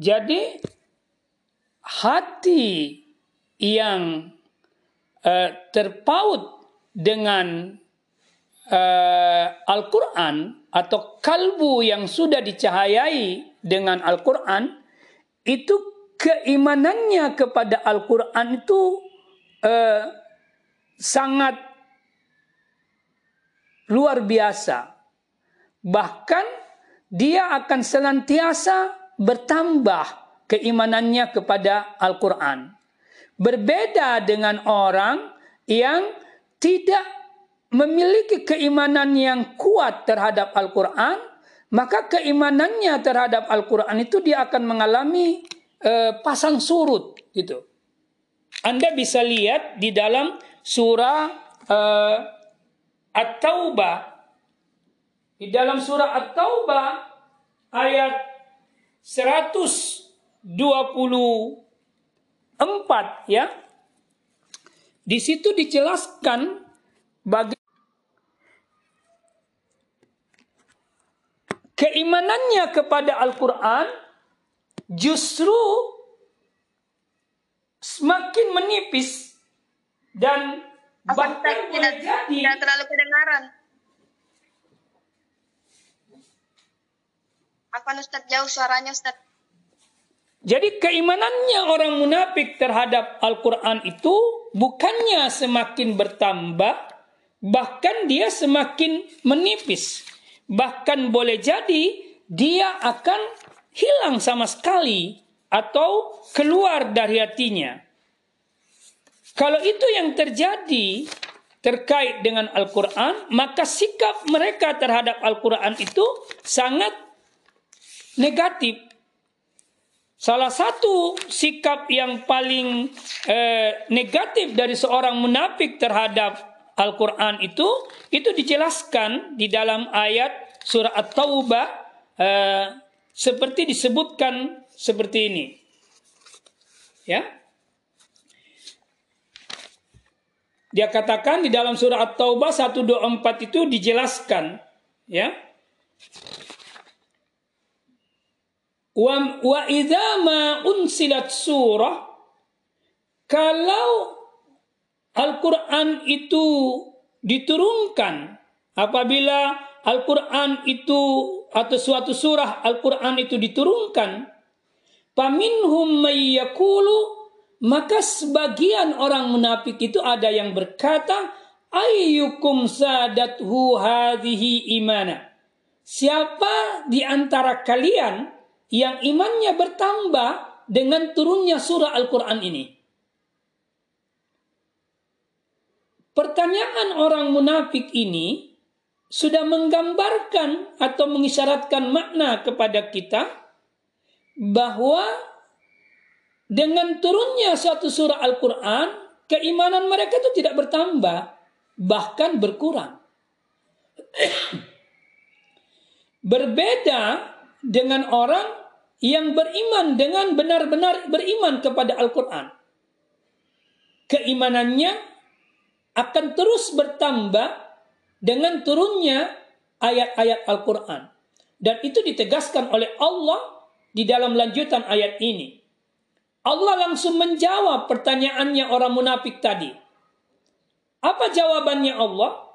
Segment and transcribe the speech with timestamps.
[0.00, 0.56] Jadi
[1.84, 2.96] hati
[3.60, 4.32] yang
[5.20, 6.64] uh, terpaut
[6.96, 7.76] dengan
[8.72, 14.72] uh, Al-Quran atau kalbu yang sudah dicahayai dengan Al-Quran
[15.44, 15.76] itu
[16.16, 18.80] keimanannya kepada Al-Quran itu
[19.68, 20.04] uh,
[20.96, 21.60] sangat
[23.92, 24.96] luar biasa.
[25.84, 26.46] Bahkan
[27.12, 30.06] dia akan senantiasa bertambah
[30.48, 32.72] keimanannya kepada Al-Quran.
[33.36, 35.36] Berbeda dengan orang
[35.68, 36.16] yang
[36.56, 37.04] tidak
[37.70, 41.20] memiliki keimanan yang kuat terhadap Al-Quran,
[41.70, 45.46] maka keimanannya terhadap Al-Quran itu dia akan mengalami
[45.84, 47.62] uh, pasang surut gitu.
[48.66, 51.20] Anda bisa lihat di dalam surah
[51.70, 52.16] uh,
[53.14, 54.10] At-Taubah
[55.40, 56.88] di dalam surah At-Taubah
[57.72, 58.29] ayat
[59.04, 60.46] 124
[63.26, 63.50] ya.
[65.04, 66.62] Di situ dijelaskan
[67.26, 67.58] bagi
[71.74, 73.88] keimanannya kepada Al-Qur'an
[74.92, 75.56] justru
[77.80, 79.34] semakin menipis
[80.14, 80.70] dan
[81.00, 81.94] Bahkan tidak,
[82.28, 83.42] tidak terlalu kedengaran.
[87.70, 89.14] Apa Ustaz jauh suaranya Ustaz?
[90.40, 94.14] Jadi keimanannya orang munafik terhadap Al-Quran itu
[94.56, 96.74] bukannya semakin bertambah,
[97.44, 100.08] bahkan dia semakin menipis.
[100.48, 101.92] Bahkan boleh jadi
[102.24, 103.20] dia akan
[103.76, 105.20] hilang sama sekali
[105.52, 107.76] atau keluar dari hatinya.
[109.36, 111.04] Kalau itu yang terjadi
[111.60, 116.02] terkait dengan Al-Quran, maka sikap mereka terhadap Al-Quran itu
[116.40, 117.09] sangat
[118.20, 118.76] negatif.
[120.20, 122.92] Salah satu sikap yang paling
[123.24, 126.36] eh, negatif dari seorang munafik terhadap
[126.76, 127.64] Al-Quran itu,
[128.12, 131.66] itu dijelaskan di dalam ayat surah At-Taubah
[132.20, 132.66] eh,
[133.16, 135.44] seperti disebutkan seperti ini.
[137.08, 137.24] Ya,
[140.70, 144.62] Dia katakan di dalam surah At-Taubah 124 itu dijelaskan
[145.10, 145.34] ya.
[148.90, 152.10] Wa wa idza ma unsilat surah
[153.30, 154.18] kalau
[155.14, 156.46] Al-Qur'an itu
[157.22, 158.34] diturunkan
[158.74, 159.54] apabila
[159.86, 161.02] Al-Qur'an itu
[161.54, 164.26] atau suatu surah Al-Qur'an itu diturunkan
[165.14, 167.20] paminhum mayyakulu
[167.60, 171.28] maka sebagian orang munafik itu ada yang berkata,
[171.68, 175.28] ayyukum sadathu hadhihi imana.
[175.84, 178.32] Siapa di antara kalian
[178.70, 182.64] yang imannya bertambah dengan turunnya surah Al-Quran ini?
[186.14, 188.54] Pertanyaan orang munafik ini
[189.10, 193.26] sudah menggambarkan atau mengisyaratkan makna kepada kita
[194.38, 195.02] bahwa
[196.50, 198.90] dengan turunnya suatu surah Al-Quran,
[199.30, 201.30] keimanan mereka itu tidak bertambah,
[201.78, 202.98] bahkan berkurang.
[206.30, 207.29] Berbeda
[207.60, 208.60] dengan orang
[209.00, 212.52] yang beriman dengan benar-benar beriman kepada Al-Quran.
[214.10, 214.92] Keimanannya
[215.96, 217.48] akan terus bertambah
[218.20, 219.32] dengan turunnya
[219.80, 221.08] ayat-ayat Al-Quran.
[221.60, 225.60] Dan itu ditegaskan oleh Allah di dalam lanjutan ayat ini.
[226.40, 229.68] Allah langsung menjawab pertanyaannya orang munafik tadi.
[231.04, 232.48] Apa jawabannya Allah?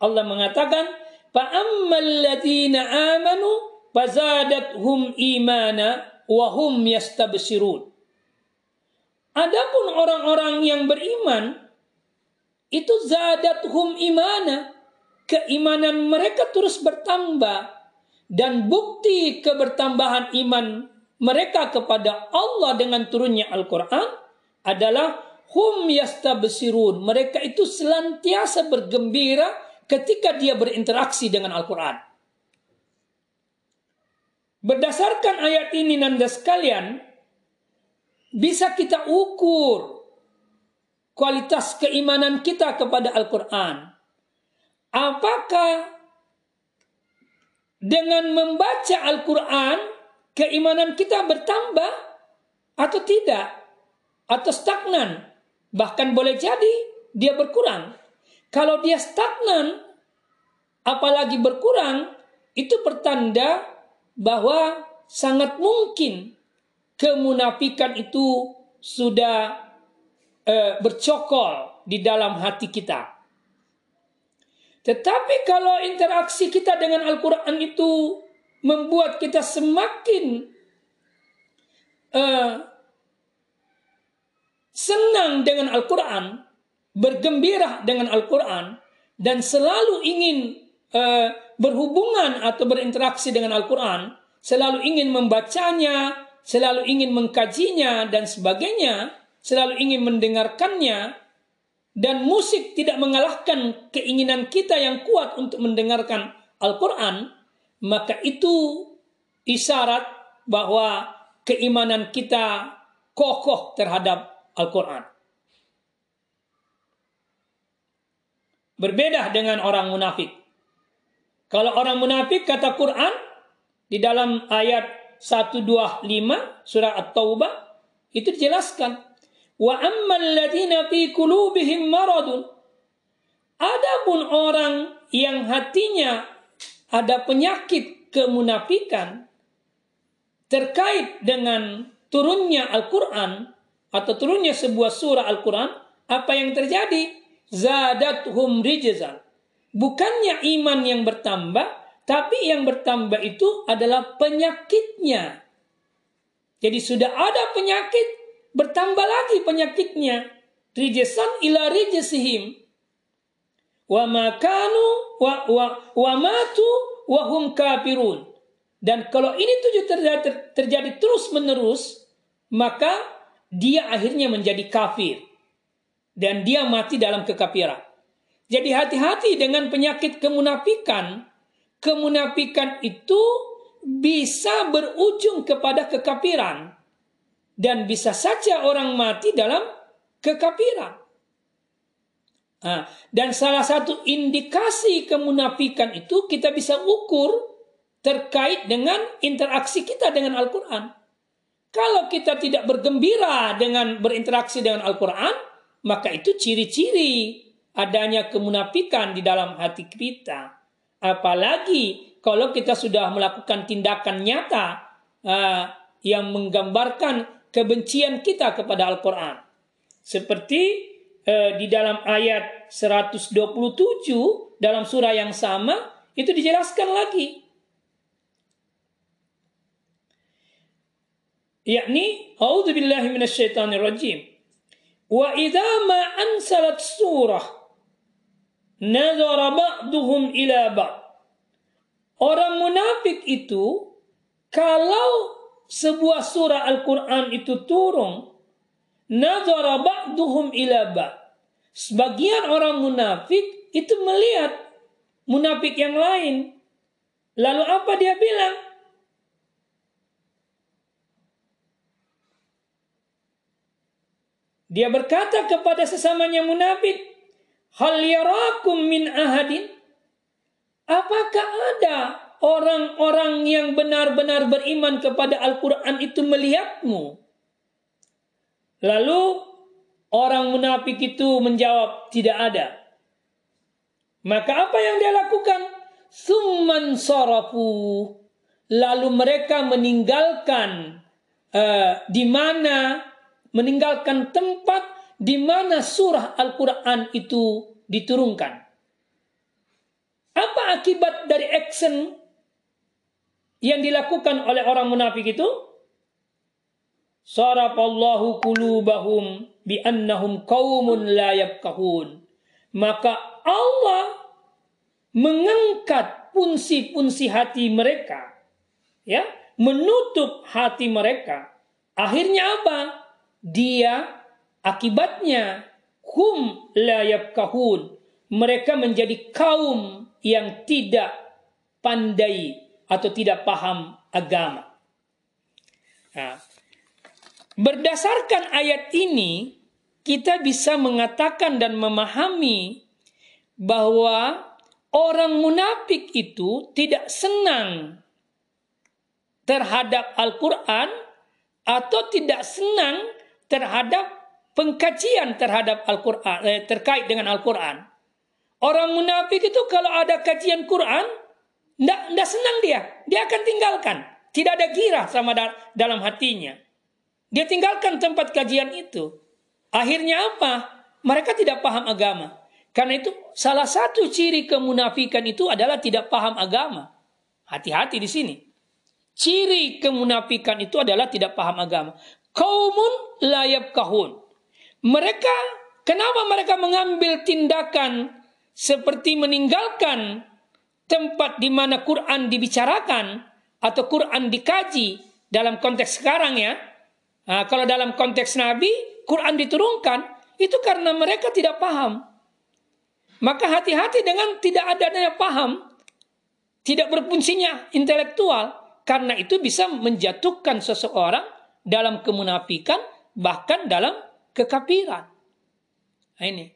[0.00, 0.88] Allah mengatakan,
[1.32, 2.84] "Fa'ammal ladzina
[3.16, 7.90] amanu fazadathum imana wa hum yastabsirun."
[9.30, 11.54] Adapun orang-orang yang beriman
[12.70, 14.74] itu zadathum imana,
[15.26, 17.70] keimanan mereka terus bertambah
[18.30, 20.86] dan bukti kebertambahan iman
[21.22, 24.08] mereka kepada Allah dengan turunnya Al-Quran
[24.66, 25.18] adalah
[25.54, 27.02] hum yastabsirun.
[27.06, 29.50] Mereka itu selantiasa bergembira
[29.86, 32.09] ketika dia berinteraksi dengan Al-Quran.
[34.60, 37.00] Berdasarkan ayat ini nanda sekalian,
[38.28, 40.04] bisa kita ukur
[41.16, 43.88] kualitas keimanan kita kepada Al-Quran.
[44.92, 45.96] Apakah
[47.80, 49.78] dengan membaca Al-Quran
[50.36, 51.92] keimanan kita bertambah
[52.76, 53.56] atau tidak?
[54.28, 55.24] Atau stagnan?
[55.72, 56.74] Bahkan boleh jadi
[57.16, 57.96] dia berkurang.
[58.52, 59.80] Kalau dia stagnan
[60.84, 62.12] apalagi berkurang
[62.54, 63.79] itu pertanda
[64.20, 66.36] bahwa sangat mungkin
[67.00, 69.56] kemunafikan itu sudah
[70.44, 73.16] uh, bercokol di dalam hati kita.
[74.84, 78.20] Tetapi kalau interaksi kita dengan Al-Quran itu
[78.60, 80.44] membuat kita semakin
[82.12, 82.64] uh,
[84.72, 86.44] senang dengan Al-Quran,
[86.96, 88.80] bergembira dengan Al-Quran,
[89.20, 90.38] dan selalu ingin
[90.96, 91.28] uh,
[91.60, 99.12] berhubungan atau berinteraksi dengan Al-Quran, selalu ingin membacanya, selalu ingin mengkajinya, dan sebagainya,
[99.44, 101.20] selalu ingin mendengarkannya,
[101.92, 106.32] dan musik tidak mengalahkan keinginan kita yang kuat untuk mendengarkan
[106.64, 107.28] Al-Quran,
[107.84, 108.88] maka itu
[109.44, 110.08] isyarat
[110.48, 111.12] bahwa
[111.44, 112.72] keimanan kita
[113.12, 115.04] kokoh terhadap Al-Quran.
[118.80, 120.39] Berbeda dengan orang munafik.
[121.50, 123.10] Kalau orang munafik kata Quran
[123.90, 126.06] di dalam ayat 125
[126.62, 127.52] surah At-Taubah
[128.14, 129.02] itu dijelaskan.
[129.60, 132.46] Wa ammal ladina fi qulubihim maradun.
[133.60, 134.74] Adapun orang
[135.12, 136.24] yang hatinya
[136.88, 139.28] ada penyakit kemunafikan
[140.48, 143.52] terkait dengan turunnya Al-Qur'an
[143.92, 145.70] atau turunnya sebuah surah Al-Qur'an
[146.08, 147.20] apa yang terjadi?
[147.50, 149.18] Zadathum rijzan.
[149.70, 151.66] Bukannya iman yang bertambah,
[152.02, 155.46] tapi yang bertambah itu adalah penyakitnya.
[156.60, 158.06] Jadi sudah ada penyakit,
[158.52, 160.26] bertambah lagi penyakitnya.
[160.74, 162.58] Rijzan ila rijzihim.
[163.90, 164.86] Wa makanu
[165.18, 166.70] wa, wa, wa matu
[167.10, 168.26] wa hum kafirun.
[168.80, 172.06] Dan kalau ini tujuh terjadi, terjadi terus menerus,
[172.48, 172.90] maka
[173.50, 175.20] dia akhirnya menjadi kafir
[176.14, 177.89] dan dia mati dalam kekafiran.
[178.50, 181.22] Jadi hati-hati dengan penyakit kemunafikan.
[181.78, 183.22] Kemunafikan itu
[183.80, 186.74] bisa berujung kepada kekafiran
[187.56, 189.64] dan bisa saja orang mati dalam
[190.20, 191.00] kekafiran.
[192.60, 197.56] Nah, dan salah satu indikasi kemunafikan itu kita bisa ukur
[198.04, 200.92] terkait dengan interaksi kita dengan Al-Quran.
[201.72, 205.32] Kalau kita tidak bergembira dengan berinteraksi dengan Al-Quran,
[205.88, 207.49] maka itu ciri-ciri
[207.80, 210.52] adanya kemunafikan di dalam hati kita.
[211.00, 214.84] Apalagi kalau kita sudah melakukan tindakan nyata
[215.24, 215.64] uh,
[216.04, 219.40] yang menggambarkan kebencian kita kepada Al-Quran.
[220.04, 220.62] Seperti
[221.24, 223.32] uh, di dalam ayat 127
[224.60, 225.72] dalam surah yang sama
[226.12, 227.40] itu dijelaskan lagi.
[231.64, 234.18] Yakni, A'udzubillahi minasyaitonirrajim.
[235.10, 237.59] Wa idza ma ansalat surah
[238.80, 240.94] nazara ba'duhum ila ba'd.
[242.20, 243.96] Orang munafik itu
[244.52, 245.40] kalau
[245.70, 248.28] sebuah surah Al-Qur'an itu turun
[249.12, 251.14] nazara ba'duhum ila ba'd.
[251.70, 254.52] Sebagian orang munafik itu melihat
[255.30, 256.58] munafik yang lain.
[257.38, 258.54] Lalu apa dia bilang?
[264.70, 267.09] Dia berkata kepada sesamanya munafik,
[267.78, 269.70] "Hal yarakum min ahadin?"
[270.90, 271.98] Apakah ada
[272.42, 277.14] orang-orang yang benar-benar beriman kepada Al-Qur'an itu melihatmu?
[278.82, 279.22] Lalu
[280.10, 282.80] orang munafik itu menjawab, "Tidak ada."
[284.26, 285.60] Maka apa yang dia lakukan?
[286.10, 288.12] Summan sarafu.
[288.70, 291.00] Lalu mereka meninggalkan
[291.54, 293.02] uh, di mana
[293.50, 298.52] meninggalkan tempat di mana surah Al-Quran itu diturunkan.
[300.32, 302.16] Apa akibat dari action
[303.60, 305.44] yang dilakukan oleh orang munafik itu?
[307.20, 312.24] Sarafallahu qulubahum bi annahum qaumun la yafqahun.
[312.72, 313.12] Maka
[313.44, 314.32] Allah
[315.12, 318.32] mengangkat punsi-punsi hati mereka
[319.04, 319.26] ya,
[319.60, 321.52] menutup hati mereka.
[321.92, 323.00] Akhirnya apa?
[323.40, 324.19] dia
[324.60, 325.64] akibatnya
[326.04, 327.96] hum la yafkahun
[328.30, 331.10] mereka menjadi kaum yang tidak
[331.80, 334.68] pandai atau tidak paham agama.
[336.14, 336.38] Nah,
[337.56, 339.60] berdasarkan ayat ini
[340.02, 342.82] kita bisa mengatakan dan memahami
[343.54, 344.42] bahwa
[344.90, 348.00] orang munafik itu tidak senang
[349.46, 350.88] terhadap Al-Quran
[351.66, 353.06] atau tidak senang
[353.46, 354.19] terhadap
[354.54, 357.86] pengkajian terhadap Al-Quran eh, terkait dengan Al-Quran.
[358.60, 361.06] Orang munafik itu kalau ada kajian Quran,
[361.80, 363.96] ndak ndak senang dia, dia akan tinggalkan.
[364.30, 366.54] Tidak ada girah sama da dalam hatinya.
[367.32, 369.10] Dia tinggalkan tempat kajian itu.
[369.74, 370.82] Akhirnya apa?
[371.02, 372.36] Mereka tidak paham agama.
[372.70, 376.94] Karena itu salah satu ciri kemunafikan itu adalah tidak paham agama.
[377.50, 378.34] Hati-hati di sini.
[379.14, 381.98] Ciri kemunafikan itu adalah tidak paham agama.
[382.30, 382.92] Kaumun
[383.26, 384.29] layab kahun.
[384.80, 385.36] Mereka,
[385.84, 388.16] kenapa mereka mengambil tindakan
[388.56, 390.24] seperti meninggalkan
[390.88, 393.22] tempat di mana Quran dibicarakan
[393.60, 396.56] atau Quran dikaji dalam konteks sekarang ya.
[397.28, 398.68] Nah, kalau dalam konteks Nabi,
[399.06, 400.00] Quran diturunkan
[400.40, 402.02] itu karena mereka tidak paham.
[403.20, 405.60] Maka hati-hati dengan tidak adanya paham,
[406.64, 408.56] tidak berfungsinya intelektual,
[408.88, 411.22] karena itu bisa menjatuhkan seseorang
[411.60, 412.80] dalam kemunafikan,
[413.12, 413.92] bahkan dalam
[414.32, 415.06] kekafiran.
[416.20, 416.52] Nah, ini.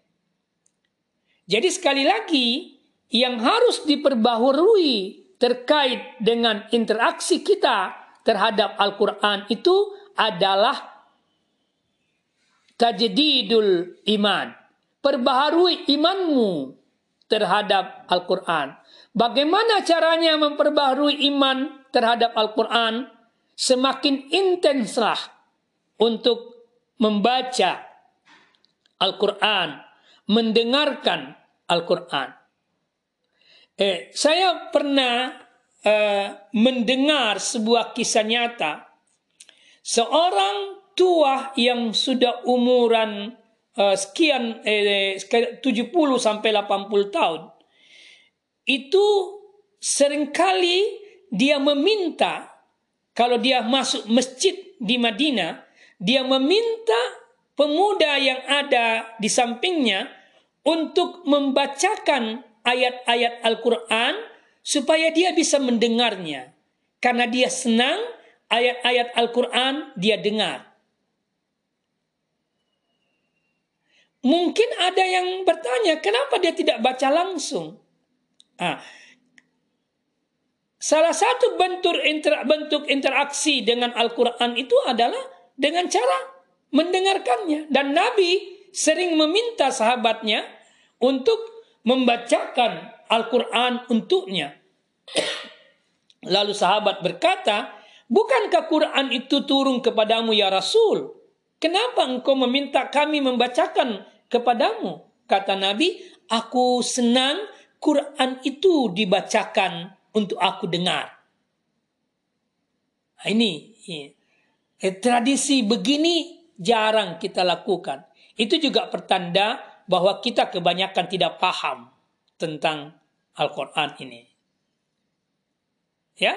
[1.44, 2.74] Jadi sekali lagi,
[3.14, 7.92] yang harus diperbaharui terkait dengan interaksi kita
[8.24, 10.74] terhadap Al-Quran itu adalah
[12.80, 14.56] tajdidul iman.
[15.04, 16.72] Perbaharui imanmu
[17.28, 18.72] terhadap Al-Quran.
[19.12, 23.12] Bagaimana caranya memperbaharui iman terhadap Al-Quran?
[23.54, 25.20] Semakin intenslah
[26.00, 26.53] untuk
[26.98, 27.82] membaca
[29.00, 29.68] Al-Quran,
[30.30, 31.34] mendengarkan
[31.66, 32.28] Al-Quran.
[33.74, 35.34] Eh, saya pernah
[35.82, 38.86] eh, mendengar sebuah kisah nyata.
[39.84, 43.34] Seorang tua yang sudah umuran
[43.76, 45.60] eh, sekian eh, 70
[46.16, 47.40] sampai 80 tahun
[48.64, 49.06] itu
[49.76, 50.80] sering kali
[51.28, 52.48] dia meminta
[53.12, 55.63] kalau dia masuk masjid di Madinah
[56.04, 57.24] dia meminta
[57.56, 60.12] pemuda yang ada di sampingnya
[60.60, 64.12] untuk membacakan ayat-ayat Al-Quran
[64.60, 66.52] supaya dia bisa mendengarnya.
[67.00, 68.04] Karena dia senang
[68.52, 70.76] ayat-ayat Al-Quran dia dengar.
[74.24, 77.76] Mungkin ada yang bertanya, kenapa dia tidak baca langsung?
[78.56, 78.80] Ah,
[80.80, 81.96] salah satu bentuk,
[82.48, 86.18] bentuk interaksi dengan Al-Quran itu adalah dengan cara
[86.74, 87.70] mendengarkannya.
[87.70, 90.42] Dan Nabi sering meminta sahabatnya
[90.98, 91.38] untuk
[91.86, 94.58] membacakan Al-Quran untuknya.
[96.34, 101.16] Lalu sahabat berkata, Bukankah Quran itu turun kepadamu ya Rasul?
[101.56, 105.08] Kenapa engkau meminta kami membacakan kepadamu?
[105.24, 107.48] Kata Nabi, aku senang
[107.80, 111.16] Quran itu dibacakan untuk aku dengar.
[113.18, 113.72] Nah, ini
[114.84, 118.04] eh, tradisi begini jarang kita lakukan.
[118.36, 121.88] Itu juga pertanda bahwa kita kebanyakan tidak paham
[122.36, 122.92] tentang
[123.34, 124.22] Al-Quran ini.
[126.20, 126.36] Ya?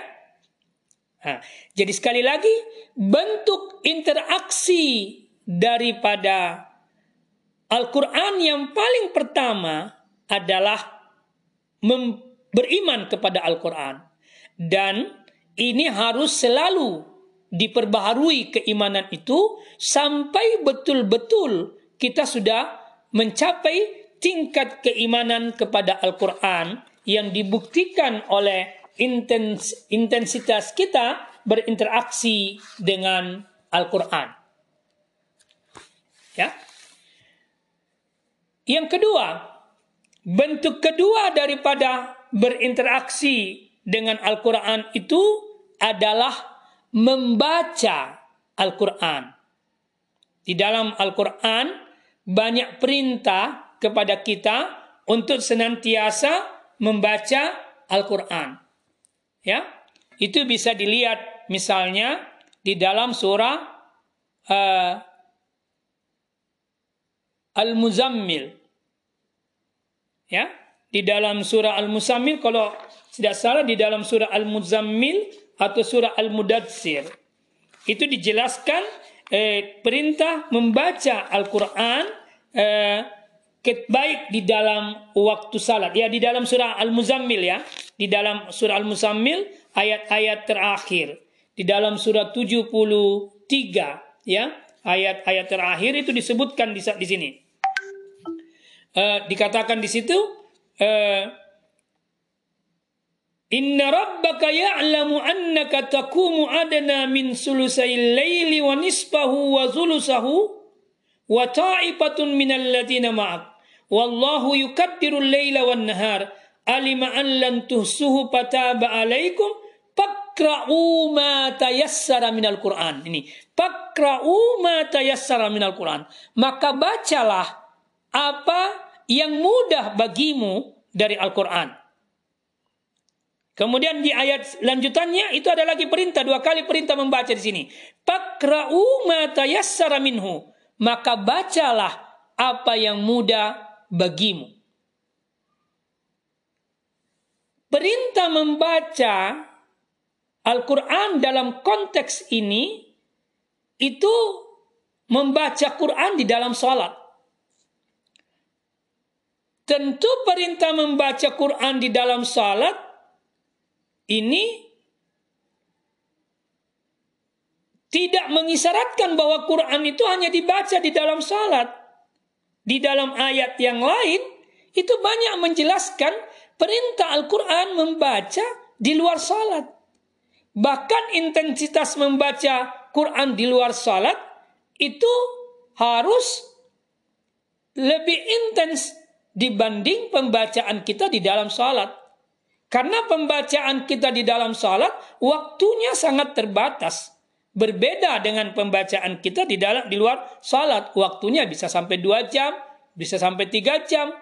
[1.27, 1.43] Nah,
[1.75, 2.53] jadi sekali lagi
[2.95, 6.65] bentuk interaksi daripada
[7.67, 9.91] Al-Quran yang paling pertama
[10.31, 10.79] adalah
[12.55, 14.01] beriman kepada Al-Quran.
[14.57, 15.13] Dan
[15.59, 17.16] ini harus selalu
[17.47, 22.79] diperbaharui keimanan itu sampai betul-betul kita sudah
[23.15, 28.67] mencapai tingkat keimanan kepada Al-Quran yang dibuktikan oleh
[28.99, 34.27] intens, intensitas kita berinteraksi dengan Al-Quran.
[36.35, 36.51] Ya.
[38.67, 39.47] Yang kedua,
[40.27, 45.23] bentuk kedua daripada berinteraksi dengan Al-Quran itu
[45.79, 46.56] adalah
[46.93, 48.21] membaca
[48.57, 49.23] Al-Quran.
[50.47, 51.67] Di dalam Al-Quran
[52.23, 54.57] banyak perintah kepada kita
[55.07, 56.43] untuk senantiasa
[56.83, 57.55] membaca
[57.87, 58.59] Al-Quran.
[59.43, 59.63] Ya,
[60.19, 62.19] itu bisa dilihat misalnya
[62.59, 63.55] di dalam surah
[64.51, 64.93] uh,
[67.55, 68.51] Al-Muzammil.
[70.27, 70.51] Ya,
[70.91, 72.75] di dalam surah Al-Muzammil kalau
[73.15, 77.05] tidak salah di dalam surah Al-Muzammil atau surah Al-Mudadsir
[77.87, 78.83] itu dijelaskan
[79.31, 82.03] eh, perintah membaca Al-Quran
[82.53, 83.01] eh,
[83.75, 85.91] baik di dalam waktu salat.
[85.91, 87.59] Ya di dalam surah Al-Muzammil ya.
[87.97, 89.43] Di dalam surah Al-Muzammil
[89.75, 91.19] ayat-ayat terakhir.
[91.51, 94.45] Di dalam surah 73 ya.
[94.87, 97.29] Ayat-ayat terakhir itu disebutkan di, di sini.
[98.95, 100.15] Eh, dikatakan di situ
[100.79, 101.27] eh,
[103.47, 110.51] Inna rabbaka ya'lamu annaka takumu adana min sulusai layli wa nisbahu wa zulusahu
[111.31, 113.55] wa ta'ifatun minal ladina ma'ak.
[113.87, 116.27] Wallahu yukaddiru layla wa nahar.
[116.67, 119.47] Alima an lan tuhsuhu pataba alaikum
[119.97, 123.01] Fakra'u ma tayassara minal Qur'an.
[123.01, 123.25] Ini.
[123.57, 126.05] Fakra'u ma tayassara minal Qur'an.
[126.37, 127.47] Maka bacalah
[128.13, 128.61] apa
[129.09, 131.86] yang mudah bagimu dari Al-Quran.
[133.57, 137.65] Kemudian di ayat lanjutannya itu ada lagi perintah dua kali perintah membaca di sini.
[138.05, 139.33] Fakra'u ma.
[140.77, 141.93] Maka bacalah
[142.37, 143.57] apa yang mudah
[143.89, 144.45] bagimu.
[147.65, 149.15] Perintah membaca
[150.45, 152.93] Al-Quran dalam konteks ini
[153.81, 154.15] itu
[155.09, 156.93] membaca Quran di dalam salat.
[159.65, 162.86] Tentu perintah membaca Quran di dalam salat
[164.07, 164.67] ini
[167.87, 171.71] tidak mengisyaratkan bahwa Quran itu hanya dibaca di dalam salat.
[172.67, 174.19] Di dalam ayat yang lain
[174.75, 176.11] itu banyak menjelaskan
[176.59, 178.43] perintah Al-Quran membaca
[178.75, 179.65] di luar salat.
[180.51, 184.17] Bahkan intensitas membaca Quran di luar salat
[184.77, 185.13] itu
[185.79, 186.43] harus
[187.77, 188.97] lebih intens
[189.37, 192.06] dibanding pembacaan kita di dalam salat.
[192.67, 194.91] Karena pembacaan kita di dalam salat
[195.23, 197.15] waktunya sangat terbatas.
[197.57, 202.53] Berbeda dengan pembacaan kita di dalam di luar salat, waktunya bisa sampai dua jam,
[202.93, 204.13] bisa sampai tiga jam.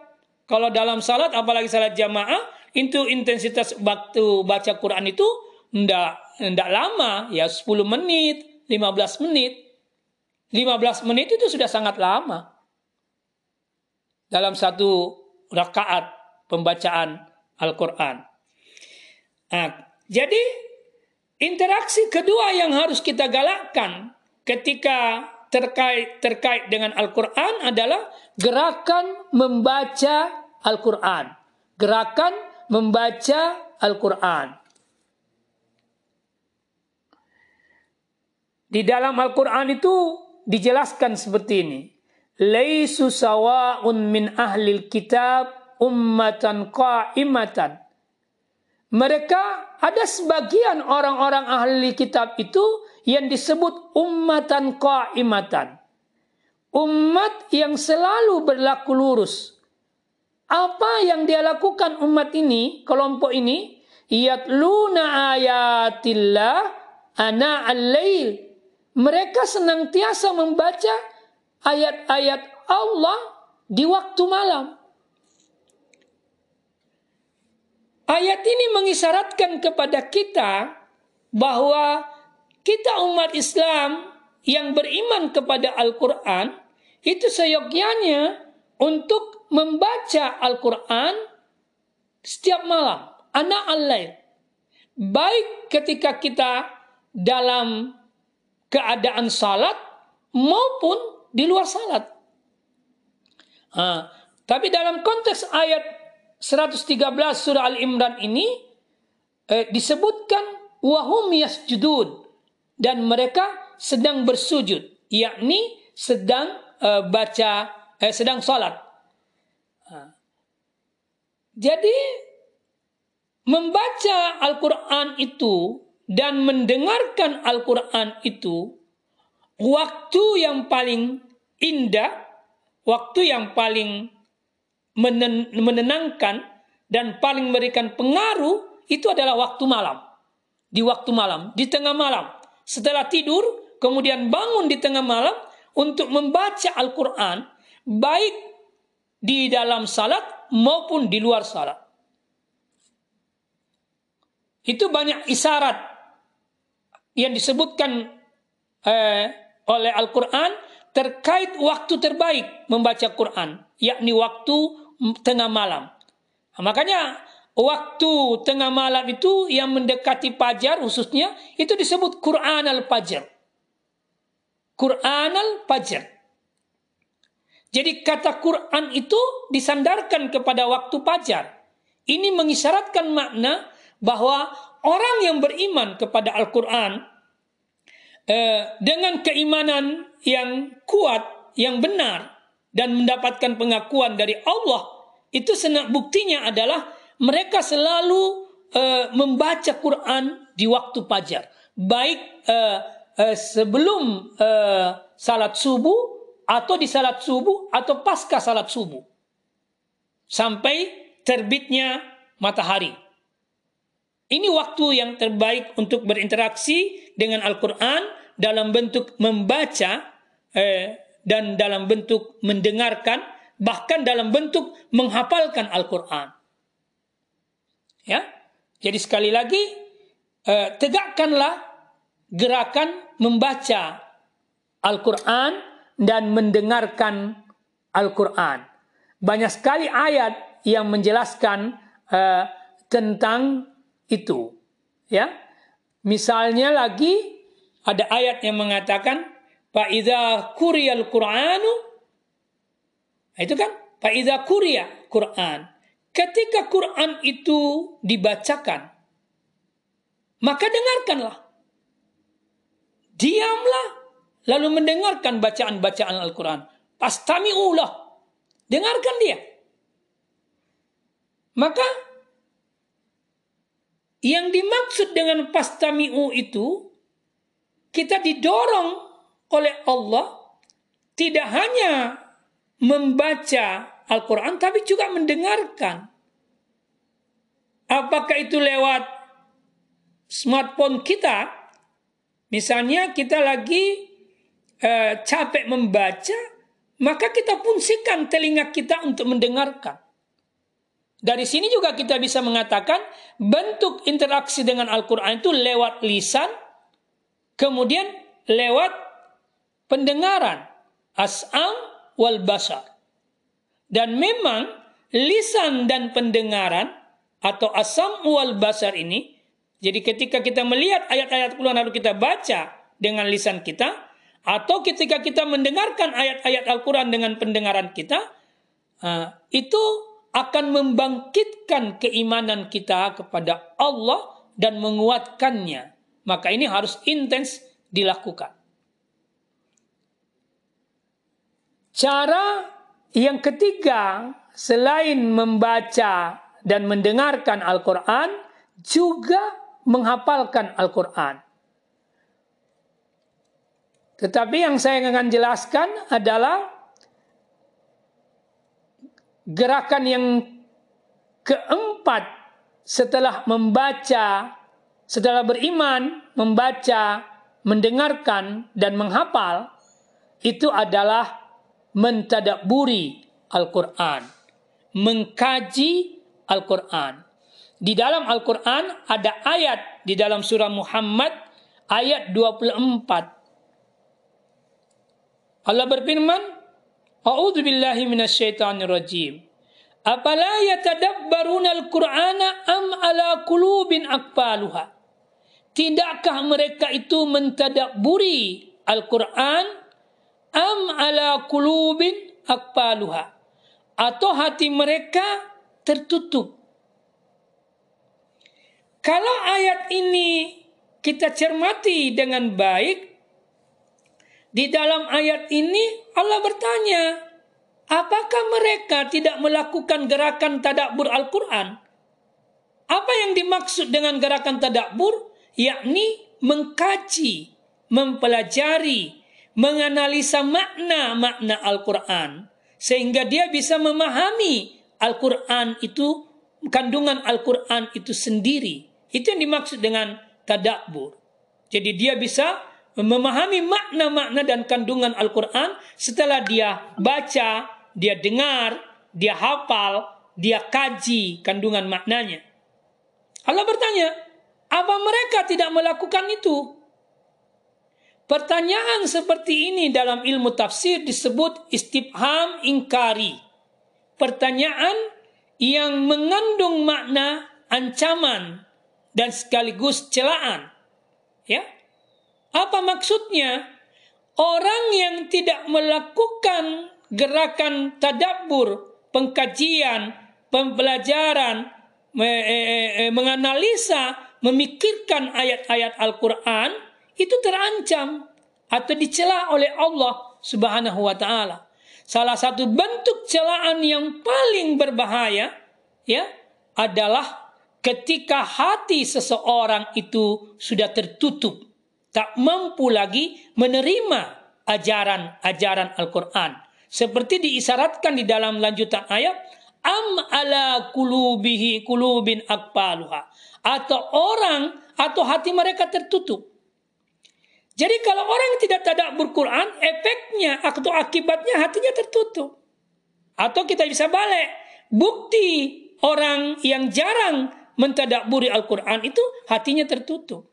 [0.46, 2.40] Kalau dalam salat, apalagi salat jamaah,
[2.72, 5.26] itu intensitas waktu baca Quran itu
[5.74, 6.16] ndak
[6.54, 7.28] ndak lama.
[7.34, 9.68] Ya 10 menit 15 menit.
[10.54, 12.56] 15 menit itu sudah sangat lama.
[14.32, 15.18] Dalam satu
[15.52, 16.14] rakaat
[16.48, 17.20] pembacaan
[17.60, 18.35] Al-Quran
[19.52, 19.70] nah,
[20.10, 20.44] jadi
[21.42, 24.14] interaksi kedua yang harus kita galakkan
[24.46, 31.32] ketika terkait terkait dengan Al-Quran adalah gerakan membaca Al-Quran
[31.78, 32.34] gerakan
[32.72, 33.42] membaca
[33.78, 34.66] Al-Quran
[38.76, 41.82] Di dalam Al-Quran itu dijelaskan seperti ini.
[42.44, 45.48] Laisu sawa'un min ahlil kitab
[45.80, 47.80] ummatan qa'imatan.
[48.94, 49.42] Mereka
[49.82, 52.62] ada sebagian orang-orang ahli kitab itu
[53.06, 55.82] yang disebut ummatan qa'imatan.
[56.76, 59.56] Umat yang selalu berlaku lurus.
[60.46, 63.82] Apa yang dia lakukan umat ini, kelompok ini?
[64.06, 66.62] Yatluna ayatillah
[67.18, 68.46] ana al-lail
[68.96, 70.96] mereka senantiasa membaca
[71.68, 73.20] ayat-ayat Allah
[73.68, 74.80] di waktu malam.
[78.06, 80.78] Ayat ini mengisyaratkan kepada kita
[81.34, 82.06] bahwa
[82.62, 84.14] kita umat Islam
[84.46, 86.54] yang beriman kepada Al-Quran
[87.02, 88.46] itu seyogyanya
[88.78, 91.14] untuk membaca Al-Quran
[92.22, 93.10] setiap malam.
[93.34, 94.06] Anak Allah.
[94.96, 96.72] Baik ketika kita
[97.12, 97.94] dalam
[98.70, 99.76] keadaan salat
[100.32, 102.06] maupun di luar salat.
[103.76, 104.08] Ha,
[104.48, 105.95] tapi dalam konteks ayat
[106.40, 107.00] 113
[107.34, 108.46] surah Al-Imran ini
[109.50, 112.24] eh, disebutkan wahum yasjudun
[112.76, 113.44] dan mereka
[113.80, 115.60] sedang bersujud, yakni
[115.96, 118.86] sedang eh, baca eh, sedang salat.
[121.56, 121.98] Jadi
[123.48, 128.78] membaca Al-Qur'an itu dan mendengarkan Al-Quran itu
[129.58, 131.24] waktu yang paling
[131.58, 132.12] indah,
[132.86, 134.14] waktu yang paling
[134.96, 136.42] menenangkan
[136.88, 139.98] dan paling memberikan pengaruh itu adalah waktu malam.
[140.72, 142.28] Di waktu malam, di tengah malam.
[142.68, 143.44] Setelah tidur,
[143.80, 145.36] kemudian bangun di tengah malam
[145.76, 147.44] untuk membaca Al-Quran,
[147.86, 148.36] baik
[149.20, 151.78] di dalam salat maupun di luar salat.
[154.66, 155.78] Itu banyak isyarat
[157.14, 158.10] yang disebutkan
[158.82, 159.26] eh,
[159.70, 160.52] oleh Al-Quran
[160.96, 164.56] terkait waktu terbaik membaca Quran, yakni waktu
[165.24, 165.92] tengah malam.
[166.56, 167.20] Makanya
[167.56, 168.12] waktu
[168.48, 173.24] tengah malam itu yang mendekati pajar khususnya itu disebut Quran al-Fajr.
[174.76, 176.04] Quran al-Fajr.
[177.76, 179.20] Jadi kata Quran itu
[179.52, 181.60] disandarkan kepada waktu pajar.
[182.08, 183.68] Ini mengisyaratkan makna
[184.00, 184.48] bahwa
[184.86, 187.04] orang yang beriman kepada Al-Quran
[188.30, 192.35] eh, dengan keimanan yang kuat, yang benar,
[192.76, 194.92] dan mendapatkan pengakuan dari Allah,
[195.32, 196.92] itu senak buktinya adalah
[197.24, 201.48] mereka selalu eh, membaca Quran di waktu fajar,
[201.80, 202.80] baik eh,
[203.16, 209.02] eh, sebelum eh, salat subuh atau di salat subuh atau pasca salat subuh
[210.28, 210.92] sampai
[211.24, 212.04] terbitnya
[212.44, 212.92] matahari.
[214.26, 218.02] Ini waktu yang terbaik untuk berinteraksi dengan Al-Quran
[218.36, 220.02] dalam bentuk membaca
[220.52, 223.26] eh, dan dalam bentuk mendengarkan,
[223.58, 226.30] bahkan dalam bentuk menghafalkan Al-Quran.
[228.06, 228.22] Ya,
[228.80, 229.60] jadi sekali lagi
[230.46, 231.58] eh, tegakkanlah
[232.30, 234.06] gerakan membaca
[234.86, 235.52] Al-Quran
[235.98, 237.34] dan mendengarkan
[237.96, 238.62] Al-Quran.
[239.24, 241.78] Banyak sekali ayat yang menjelaskan
[242.12, 242.44] uh,
[242.92, 243.70] tentang
[244.12, 244.54] itu.
[245.10, 245.32] Ya.
[246.06, 247.42] Misalnya lagi
[247.86, 249.26] ada ayat yang mengatakan
[249.76, 251.74] fa idza quriyal qur'anu
[253.36, 255.68] itu kan fa idza quriya Quran.
[256.16, 258.96] Ketika Quran itu dibacakan
[260.46, 261.38] maka dengarkanlah.
[263.16, 263.88] Diamlah
[264.46, 266.68] lalu mendengarkan bacaan-bacaan Al-Quran.
[267.02, 267.92] Pastami'ulah.
[268.70, 269.38] Dengarkan dia.
[271.56, 271.86] Maka
[274.22, 276.92] yang dimaksud dengan pastami'u itu
[277.96, 279.05] kita didorong
[279.52, 280.46] oleh Allah
[281.16, 281.94] tidak hanya
[282.82, 286.10] membaca Al-Quran tapi juga mendengarkan.
[287.86, 289.06] Apakah itu lewat
[290.26, 291.50] smartphone kita?
[292.50, 294.10] Misalnya kita lagi
[294.82, 296.40] uh, capek membaca,
[297.02, 300.02] maka kita fungsikan telinga kita untuk mendengarkan.
[301.26, 303.02] Dari sini juga kita bisa mengatakan
[303.42, 306.50] bentuk interaksi dengan Al-Quran itu lewat lisan,
[307.58, 308.06] kemudian
[308.46, 309.05] lewat
[309.92, 310.66] pendengaran,
[311.18, 311.76] as'am
[312.18, 312.84] wal basar.
[313.86, 314.66] Dan memang
[315.14, 316.92] lisan dan pendengaran
[317.40, 319.38] atau asam wal basar ini,
[319.78, 324.06] jadi ketika kita melihat ayat-ayat Quran lalu kita baca dengan lisan kita,
[324.46, 328.30] atau ketika kita mendengarkan ayat-ayat Al-Quran dengan pendengaran kita,
[329.02, 329.84] uh, itu
[330.32, 335.98] akan membangkitkan keimanan kita kepada Allah dan menguatkannya.
[336.30, 338.54] Maka ini harus intens dilakukan.
[341.96, 342.68] Cara
[343.16, 348.36] yang ketiga, selain membaca dan mendengarkan Al-Quran,
[348.84, 349.40] juga
[349.88, 351.40] menghafalkan Al-Quran.
[354.20, 356.68] Tetapi yang saya akan jelaskan adalah
[359.48, 360.26] gerakan yang
[361.48, 362.24] keempat
[362.84, 364.52] setelah membaca,
[365.08, 367.24] setelah beriman, membaca,
[367.64, 369.72] mendengarkan dan menghafal
[370.44, 371.45] itu adalah
[371.96, 373.24] mentadaburi
[373.56, 374.28] Al-Qur'an,
[374.94, 376.20] mengkaji
[376.52, 377.24] Al-Qur'an.
[377.80, 381.32] Di dalam Al-Qur'an ada ayat di dalam surah Muhammad
[381.88, 383.08] ayat 24.
[385.66, 386.42] Allah berfirman,
[387.26, 389.42] A'udzu billahi minasyaitonir rajim.
[390.06, 394.94] Apala yatadabbaruna al-Qur'ana am ala qulubin aqfaluha?
[395.74, 399.85] Tidakkah mereka itu mentadabburi Al-Qur'an
[400.56, 402.16] am ala qulubin
[402.48, 403.36] aqfaluha?
[403.96, 405.24] Atau hati mereka
[405.84, 406.56] tertutup?
[409.06, 410.64] Kalau ayat ini
[411.06, 413.16] kita cermati dengan baik,
[414.56, 417.04] di dalam ayat ini Allah bertanya,
[417.92, 421.78] apakah mereka tidak melakukan gerakan tadabbur Al-Quran?
[422.86, 425.36] Apa yang dimaksud dengan gerakan tadabbur?
[425.56, 427.56] Yakni mengkaji,
[427.92, 429.25] mempelajari,
[429.56, 432.52] menganalisa makna-makna Al-Quran.
[432.76, 436.28] Sehingga dia bisa memahami Al-Quran itu,
[436.70, 438.92] kandungan Al-Quran itu sendiri.
[439.10, 441.18] Itu yang dimaksud dengan tadabbur.
[441.72, 442.62] Jadi dia bisa
[442.96, 448.80] memahami makna-makna dan kandungan Al-Quran setelah dia baca, dia dengar,
[449.12, 452.44] dia hafal, dia kaji kandungan maknanya.
[453.48, 454.12] Allah bertanya,
[454.68, 456.75] apa mereka tidak melakukan itu?
[458.26, 463.38] Pertanyaan seperti ini dalam ilmu tafsir disebut istifham ingkari.
[464.18, 465.14] Pertanyaan
[465.62, 468.66] yang mengandung makna ancaman
[469.14, 470.74] dan sekaligus celaan.
[471.46, 471.62] Ya,
[472.50, 473.70] apa maksudnya?
[474.36, 480.12] Orang yang tidak melakukan gerakan tadabbur, pengkajian,
[480.52, 481.72] pembelajaran,
[483.16, 486.72] menganalisa, memikirkan ayat-ayat Al-Quran,
[487.16, 488.28] itu terancam
[488.70, 491.66] atau dicela oleh Allah Subhanahu wa taala.
[492.06, 495.50] Salah satu bentuk celaan yang paling berbahaya
[496.06, 496.24] ya
[496.78, 501.66] adalah ketika hati seseorang itu sudah tertutup
[502.16, 504.22] tak mampu lagi menerima
[504.64, 506.56] ajaran-ajaran Al-Quran.
[506.88, 509.36] Seperti diisyaratkan di dalam lanjutan ayat,
[509.84, 513.28] am ala kulubihi kulubin akpaluha
[513.62, 516.55] atau orang atau hati mereka tertutup.
[517.76, 522.64] Jadi kalau orang yang tidak tadabbur Quran, efeknya atau akibatnya hatinya tertutup.
[523.36, 524.48] Atau kita bisa balik,
[524.88, 525.48] bukti
[526.00, 529.20] orang yang jarang mentadaburi Al-Quran itu
[529.52, 530.48] hatinya tertutup.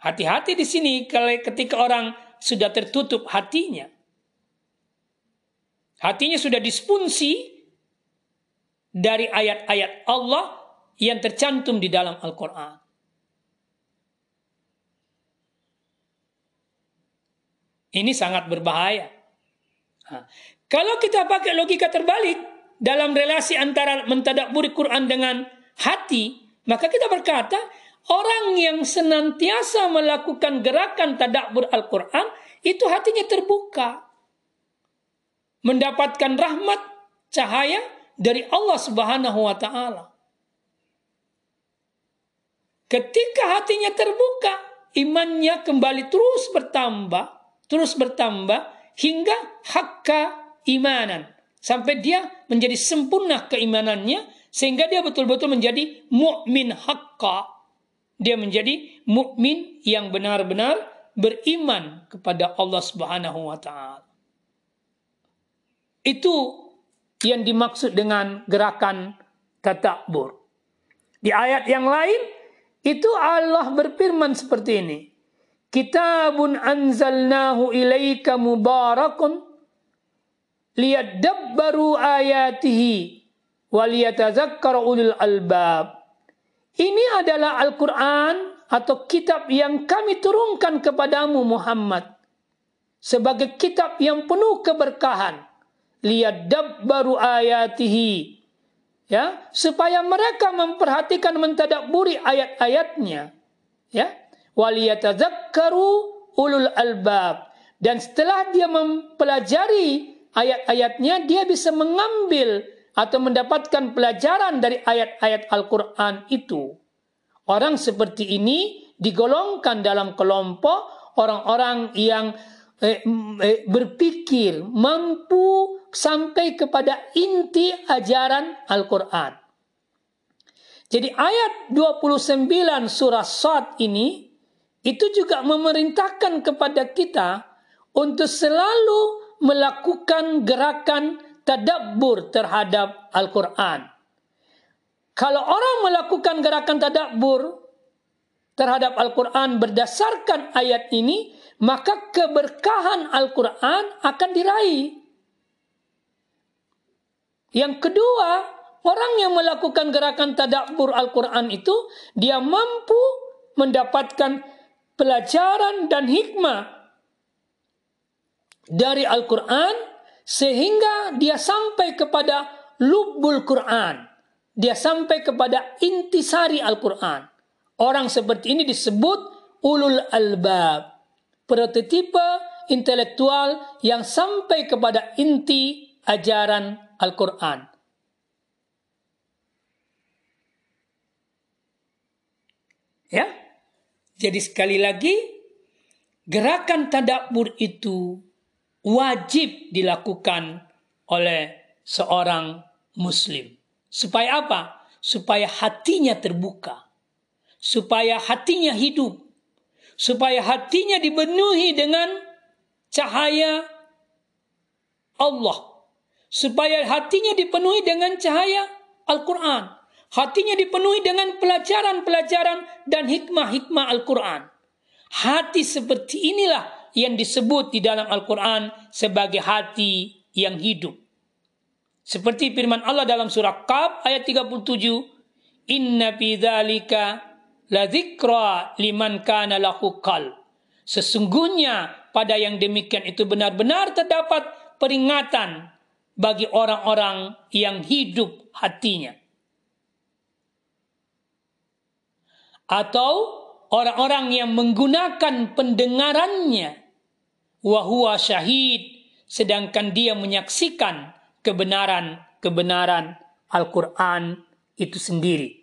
[0.00, 1.04] Hati-hati di sini
[1.44, 3.90] ketika orang sudah tertutup hatinya.
[6.00, 7.60] Hatinya sudah disfungsi
[8.88, 10.56] dari ayat-ayat Allah
[10.96, 12.79] yang tercantum di dalam Al-Quran.
[17.90, 19.10] Ini sangat berbahaya.
[20.10, 20.26] Nah,
[20.70, 22.38] kalau kita pakai logika terbalik
[22.78, 25.42] dalam relasi antara mentadaburi Quran dengan
[25.82, 26.38] hati,
[26.70, 27.58] maka kita berkata
[28.10, 32.26] orang yang senantiasa melakukan gerakan tadabbur Al-Quran
[32.62, 34.06] itu hatinya terbuka
[35.66, 36.80] mendapatkan rahmat
[37.28, 37.80] cahaya
[38.20, 40.04] dari Allah Subhanahu wa taala.
[42.90, 44.52] Ketika hatinya terbuka,
[44.98, 47.39] imannya kembali terus bertambah,
[47.70, 48.66] terus bertambah
[48.98, 50.34] hingga hakka
[50.66, 51.30] imanan
[51.62, 57.46] sampai dia menjadi sempurna keimanannya sehingga dia betul-betul menjadi mukmin hakka.
[58.20, 60.76] Dia menjadi mukmin yang benar-benar
[61.16, 64.04] beriman kepada Allah Subhanahu wa taala.
[66.04, 66.68] Itu
[67.24, 69.16] yang dimaksud dengan gerakan
[69.64, 70.36] tatakbur.
[71.20, 72.20] Di ayat yang lain,
[72.80, 74.98] itu Allah berfirman seperti ini.
[75.70, 79.38] Kitabun anzalnahu ilaika mubarakun
[80.74, 83.22] liyadabbaru ayatihi
[83.70, 85.94] waliyatazakkar ulul albab.
[86.74, 92.06] Ini adalah Al-Quran atau kitab yang kami turunkan kepadamu Muhammad
[93.02, 95.42] sebagai kitab yang penuh keberkahan
[96.02, 98.40] liyadabbaru ayatihi
[99.10, 103.34] ya supaya mereka memperhatikan mentadaburi ayat-ayatnya
[103.90, 104.06] ya
[104.54, 105.88] waliyatadzakkaru
[106.38, 112.62] ulul albab dan setelah dia mempelajari ayat-ayatnya dia bisa mengambil
[112.94, 116.74] atau mendapatkan pelajaran dari ayat-ayat Al-Qur'an itu
[117.46, 122.36] orang seperti ini digolongkan dalam kelompok orang-orang yang
[122.78, 123.00] eh,
[123.40, 129.34] eh, berpikir mampu sampai kepada inti ajaran Al-Quran.
[130.90, 132.50] Jadi ayat 29
[132.90, 134.29] surah Sad ini
[134.80, 137.44] itu juga memerintahkan kepada kita
[137.92, 139.00] untuk selalu
[139.44, 143.88] melakukan gerakan tadabbur terhadap Al-Quran.
[145.16, 147.60] Kalau orang melakukan gerakan tadabbur
[148.56, 154.96] terhadap Al-Quran berdasarkan ayat ini, maka keberkahan Al-Quran akan diraih.
[157.50, 158.30] Yang kedua,
[158.86, 161.74] orang yang melakukan gerakan tadabbur Al-Quran itu,
[162.16, 163.00] dia mampu
[163.58, 164.40] mendapatkan
[165.00, 166.68] pelajaran dan hikmah
[168.68, 169.72] dari Al-Quran
[170.28, 172.44] sehingga dia sampai kepada
[172.84, 174.04] lubbul Quran.
[174.52, 177.24] Dia sampai kepada intisari Al-Quran.
[177.80, 179.20] Orang seperti ini disebut
[179.64, 181.00] ulul albab.
[181.48, 187.64] Prototipe intelektual yang sampai kepada inti ajaran Al-Quran.
[193.10, 193.26] Ya,
[194.20, 195.16] jadi sekali lagi
[196.28, 198.20] gerakan tadabbur itu
[198.84, 200.60] wajib dilakukan
[201.08, 202.60] oleh seorang
[203.00, 203.56] muslim.
[203.88, 204.84] Supaya apa?
[205.00, 206.84] Supaya hatinya terbuka.
[207.56, 209.16] Supaya hatinya hidup.
[209.96, 212.20] Supaya hatinya dipenuhi dengan
[212.92, 213.64] cahaya
[215.20, 215.70] Allah
[216.30, 218.70] supaya hatinya dipenuhi dengan cahaya
[219.10, 219.66] Al-Quran.
[220.10, 224.50] Hatinya dipenuhi dengan pelajaran-pelajaran dan hikmah-hikmah Al-Quran.
[225.10, 226.66] Hati seperti inilah
[226.98, 230.98] yang disebut di dalam Al-Quran sebagai hati yang hidup.
[232.02, 237.02] Seperti firman Allah dalam surah Qaf ayat 37, Inna fi dzalika
[237.70, 237.86] la
[238.82, 240.02] liman kana lahu.
[240.82, 244.42] Sesungguhnya pada yang demikian itu benar-benar terdapat
[244.82, 245.70] peringatan
[246.18, 249.19] bagi orang-orang yang hidup hatinya.
[252.70, 253.42] Atau
[253.74, 256.78] orang-orang yang menggunakan pendengarannya
[257.66, 263.18] wahwa syahid sedangkan dia menyaksikan kebenaran-kebenaran
[263.50, 264.42] Al-Quran
[264.78, 265.60] itu sendiri.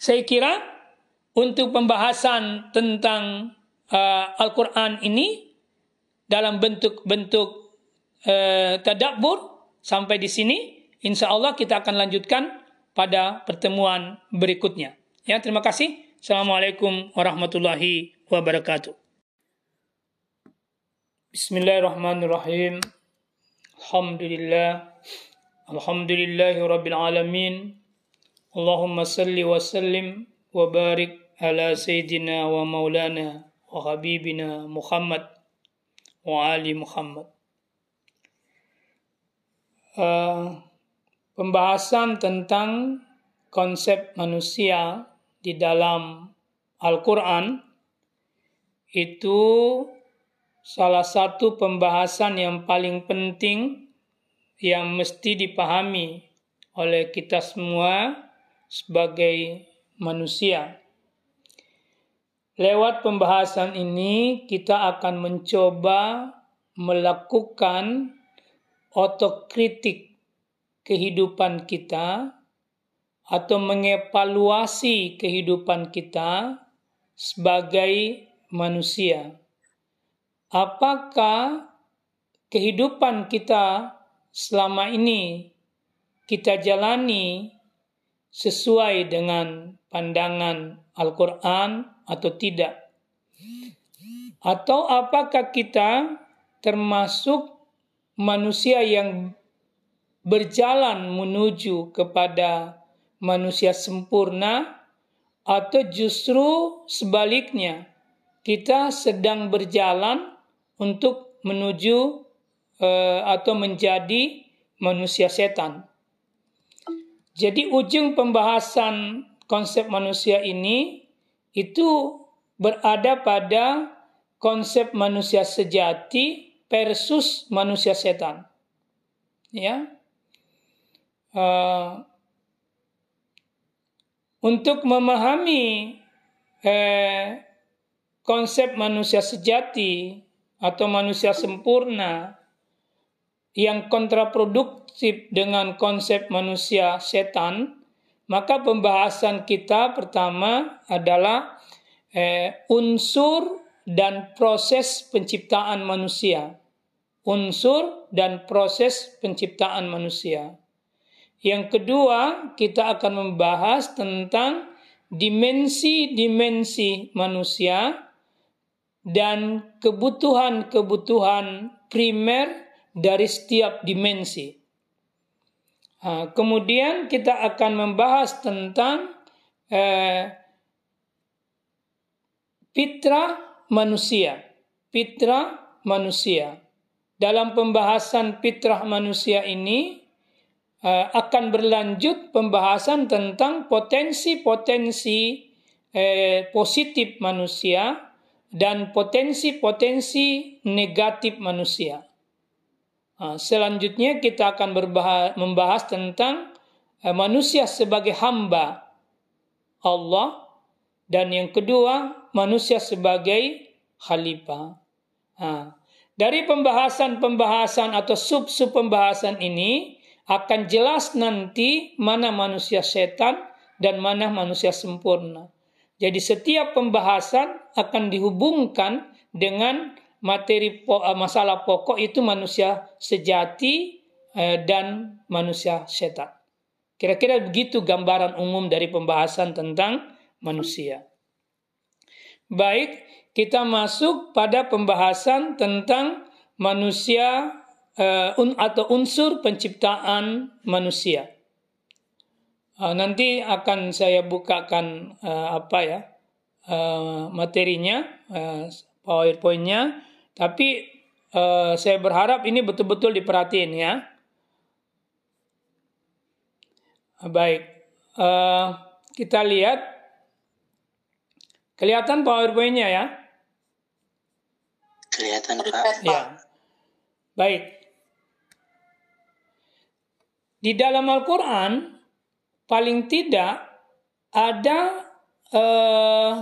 [0.00, 0.64] Saya kira
[1.36, 3.52] untuk pembahasan tentang
[3.92, 5.52] uh, Al-Quran ini
[6.24, 7.48] dalam bentuk-bentuk
[8.24, 10.58] uh, tadabbur sampai di sini.
[11.04, 12.59] Insya Allah kita akan lanjutkan
[12.94, 14.98] pada pertemuan berikutnya.
[15.26, 16.00] Ya, terima kasih.
[16.20, 18.92] Assalamualaikum warahmatullahi wabarakatuh.
[21.30, 22.82] Bismillahirrahmanirrahim.
[23.78, 24.90] Alhamdulillah.
[25.70, 27.54] Alhamdulillahi rabbil alamin.
[28.50, 35.22] Allahumma salli wa sallim wa barik ala sayyidina wa maulana wa habibina Muhammad
[36.26, 37.30] wa ali Muhammad.
[39.94, 40.58] Uh,
[41.34, 43.00] pembahasan tentang
[43.50, 45.10] konsep manusia
[45.42, 46.30] di dalam
[46.80, 47.60] Al-Quran
[48.90, 49.40] itu
[50.62, 53.90] salah satu pembahasan yang paling penting
[54.60, 56.26] yang mesti dipahami
[56.76, 58.14] oleh kita semua
[58.70, 59.66] sebagai
[59.98, 60.78] manusia.
[62.60, 66.28] Lewat pembahasan ini, kita akan mencoba
[66.76, 68.12] melakukan
[68.92, 70.09] otokritik
[70.90, 72.34] kehidupan kita
[73.30, 76.58] atau mengevaluasi kehidupan kita
[77.14, 79.38] sebagai manusia
[80.50, 81.70] apakah
[82.50, 83.94] kehidupan kita
[84.34, 85.54] selama ini
[86.26, 87.54] kita jalani
[88.30, 92.90] sesuai dengan pandangan Al-Quran atau tidak?
[94.42, 96.18] Atau apakah kita
[96.62, 97.50] termasuk
[98.14, 99.34] manusia yang
[100.26, 102.80] berjalan menuju kepada
[103.20, 104.80] manusia sempurna
[105.44, 107.88] atau justru sebaliknya
[108.44, 110.36] kita sedang berjalan
[110.80, 112.24] untuk menuju
[112.80, 114.44] uh, atau menjadi
[114.80, 115.84] manusia setan.
[117.36, 121.08] Jadi ujung pembahasan konsep manusia ini
[121.56, 122.20] itu
[122.60, 123.88] berada pada
[124.40, 128.48] konsep manusia sejati versus manusia setan.
[129.52, 129.99] Ya.
[131.30, 132.02] Uh,
[134.40, 136.00] untuk memahami
[136.64, 137.44] eh,
[138.24, 140.20] konsep manusia sejati
[140.60, 142.36] atau manusia sempurna
[143.56, 147.84] yang kontraproduktif dengan konsep manusia setan,
[148.30, 151.60] maka pembahasan kita pertama adalah
[152.14, 156.56] eh, unsur dan proses penciptaan manusia.
[157.26, 160.59] Unsur dan proses penciptaan manusia.
[161.40, 164.68] Yang kedua, kita akan membahas tentang
[165.08, 167.96] dimensi-dimensi manusia
[169.00, 174.60] dan kebutuhan-kebutuhan primer dari setiap dimensi.
[176.32, 179.12] kemudian kita akan membahas tentang
[179.68, 180.32] eh,
[183.68, 184.40] manusia.
[184.90, 186.56] Fitrah manusia.
[187.20, 189.99] Dalam pembahasan fitrah manusia ini
[190.80, 195.48] eh, akan berlanjut pembahasan tentang potensi-potensi
[195.92, 198.10] eh, positif manusia
[198.50, 202.02] dan potensi-potensi negatif manusia.
[203.20, 204.72] Selanjutnya kita akan
[205.36, 206.56] membahas tentang
[207.04, 208.88] eh, manusia sebagai hamba
[209.84, 210.48] Allah
[211.04, 213.68] dan yang kedua manusia sebagai
[214.00, 214.80] khalifah.
[216.20, 219.99] Dari pembahasan-pembahasan atau sub-sub pembahasan ini
[220.30, 223.50] akan jelas nanti mana manusia setan
[223.82, 225.50] dan mana manusia sempurna.
[225.98, 234.06] Jadi setiap pembahasan akan dihubungkan dengan materi eh, masalah pokok itu manusia sejati
[234.38, 236.30] eh, dan manusia setan.
[236.94, 241.10] Kira-kira begitu gambaran umum dari pembahasan tentang manusia.
[242.46, 246.28] Baik, kita masuk pada pembahasan tentang
[246.60, 247.59] manusia
[247.98, 251.40] eh, atau unsur penciptaan manusia.
[252.80, 256.00] Uh, nanti akan saya bukakan uh, apa ya
[256.64, 258.72] uh, materinya, uh,
[259.04, 260.00] powerpointnya.
[260.32, 260.88] Tapi
[261.36, 264.00] uh, saya berharap ini betul-betul diperhatiin ya.
[267.20, 267.68] Baik,
[268.16, 268.80] uh,
[269.12, 269.84] kita lihat
[271.76, 273.04] kelihatan powerpointnya ya.
[275.12, 276.00] Kelihatan Pak.
[276.00, 276.40] Ya.
[277.36, 277.79] Baik.
[280.60, 281.72] Di dalam Al-Quran
[282.68, 283.64] paling tidak
[284.30, 284.80] ada
[285.56, 286.32] uh,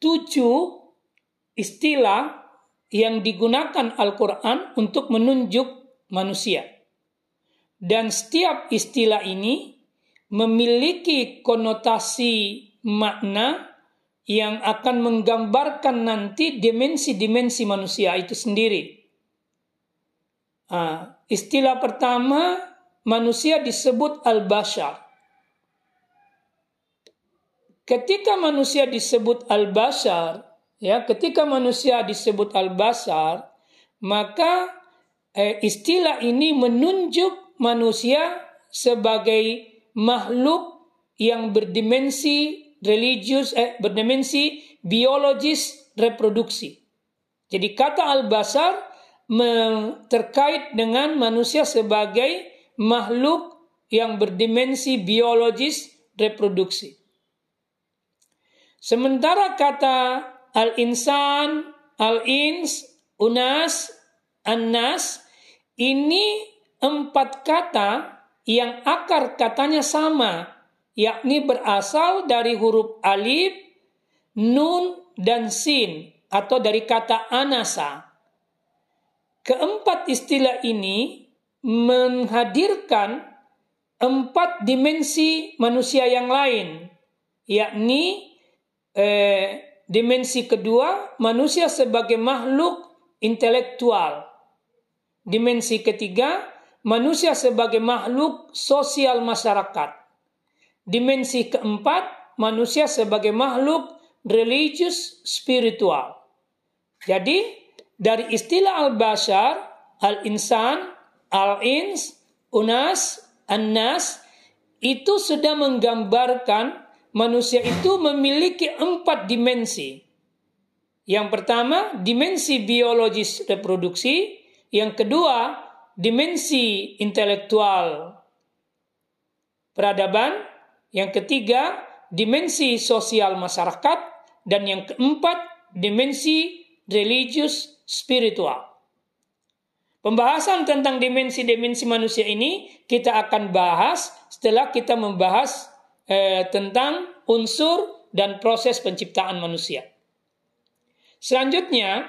[0.00, 0.56] tujuh
[1.54, 2.40] istilah
[2.90, 5.68] yang digunakan Al-Quran untuk menunjuk
[6.10, 6.66] manusia.
[7.80, 9.78] Dan setiap istilah ini
[10.32, 13.70] memiliki konotasi makna
[14.24, 19.00] yang akan menggambarkan nanti dimensi-dimensi manusia itu sendiri.
[20.70, 22.58] Uh, istilah pertama
[23.06, 24.98] manusia disebut al-bashar.
[27.86, 30.46] Ketika manusia disebut al-bashar,
[30.78, 33.50] ya, ketika manusia disebut al-bashar,
[34.02, 34.70] maka
[35.34, 38.38] eh, istilah ini menunjuk manusia
[38.70, 40.86] sebagai makhluk
[41.18, 46.80] yang berdimensi religius, eh, berdimensi biologis reproduksi.
[47.50, 48.89] Jadi kata al-basar
[50.10, 56.98] terkait dengan manusia sebagai makhluk yang berdimensi biologis reproduksi.
[58.80, 61.70] Sementara kata al-insan,
[62.00, 63.92] al-ins, unas,
[64.42, 65.22] an-nas
[65.78, 66.42] ini
[66.80, 68.18] empat kata
[68.48, 70.48] yang akar katanya sama,
[70.98, 73.52] yakni berasal dari huruf alif,
[74.34, 78.09] nun, dan sin atau dari kata anasa.
[79.50, 81.26] Keempat istilah ini
[81.66, 83.18] menghadirkan
[83.98, 86.86] empat dimensi manusia yang lain,
[87.50, 88.30] yakni
[88.94, 89.58] eh,
[89.90, 94.22] dimensi kedua manusia sebagai makhluk intelektual,
[95.26, 96.46] dimensi ketiga
[96.86, 99.90] manusia sebagai makhluk sosial masyarakat,
[100.86, 106.16] dimensi keempat manusia sebagai makhluk religius spiritual.
[107.04, 107.59] Jadi
[108.00, 109.60] dari istilah al-bashar,
[110.00, 110.88] al-insan,
[111.28, 112.16] al-ins,
[112.48, 114.24] unas, an-nas
[114.80, 116.80] itu sudah menggambarkan
[117.12, 120.00] manusia itu memiliki empat dimensi.
[121.04, 124.40] Yang pertama, dimensi biologis reproduksi.
[124.72, 125.60] Yang kedua,
[125.92, 128.16] dimensi intelektual
[129.76, 130.40] peradaban.
[130.94, 133.98] Yang ketiga, dimensi sosial masyarakat.
[134.46, 138.70] Dan yang keempat, dimensi religius spiritual.
[140.00, 145.68] Pembahasan tentang dimensi-dimensi manusia ini kita akan bahas setelah kita membahas
[146.06, 149.84] eh, tentang unsur dan proses penciptaan manusia.
[151.20, 152.08] Selanjutnya,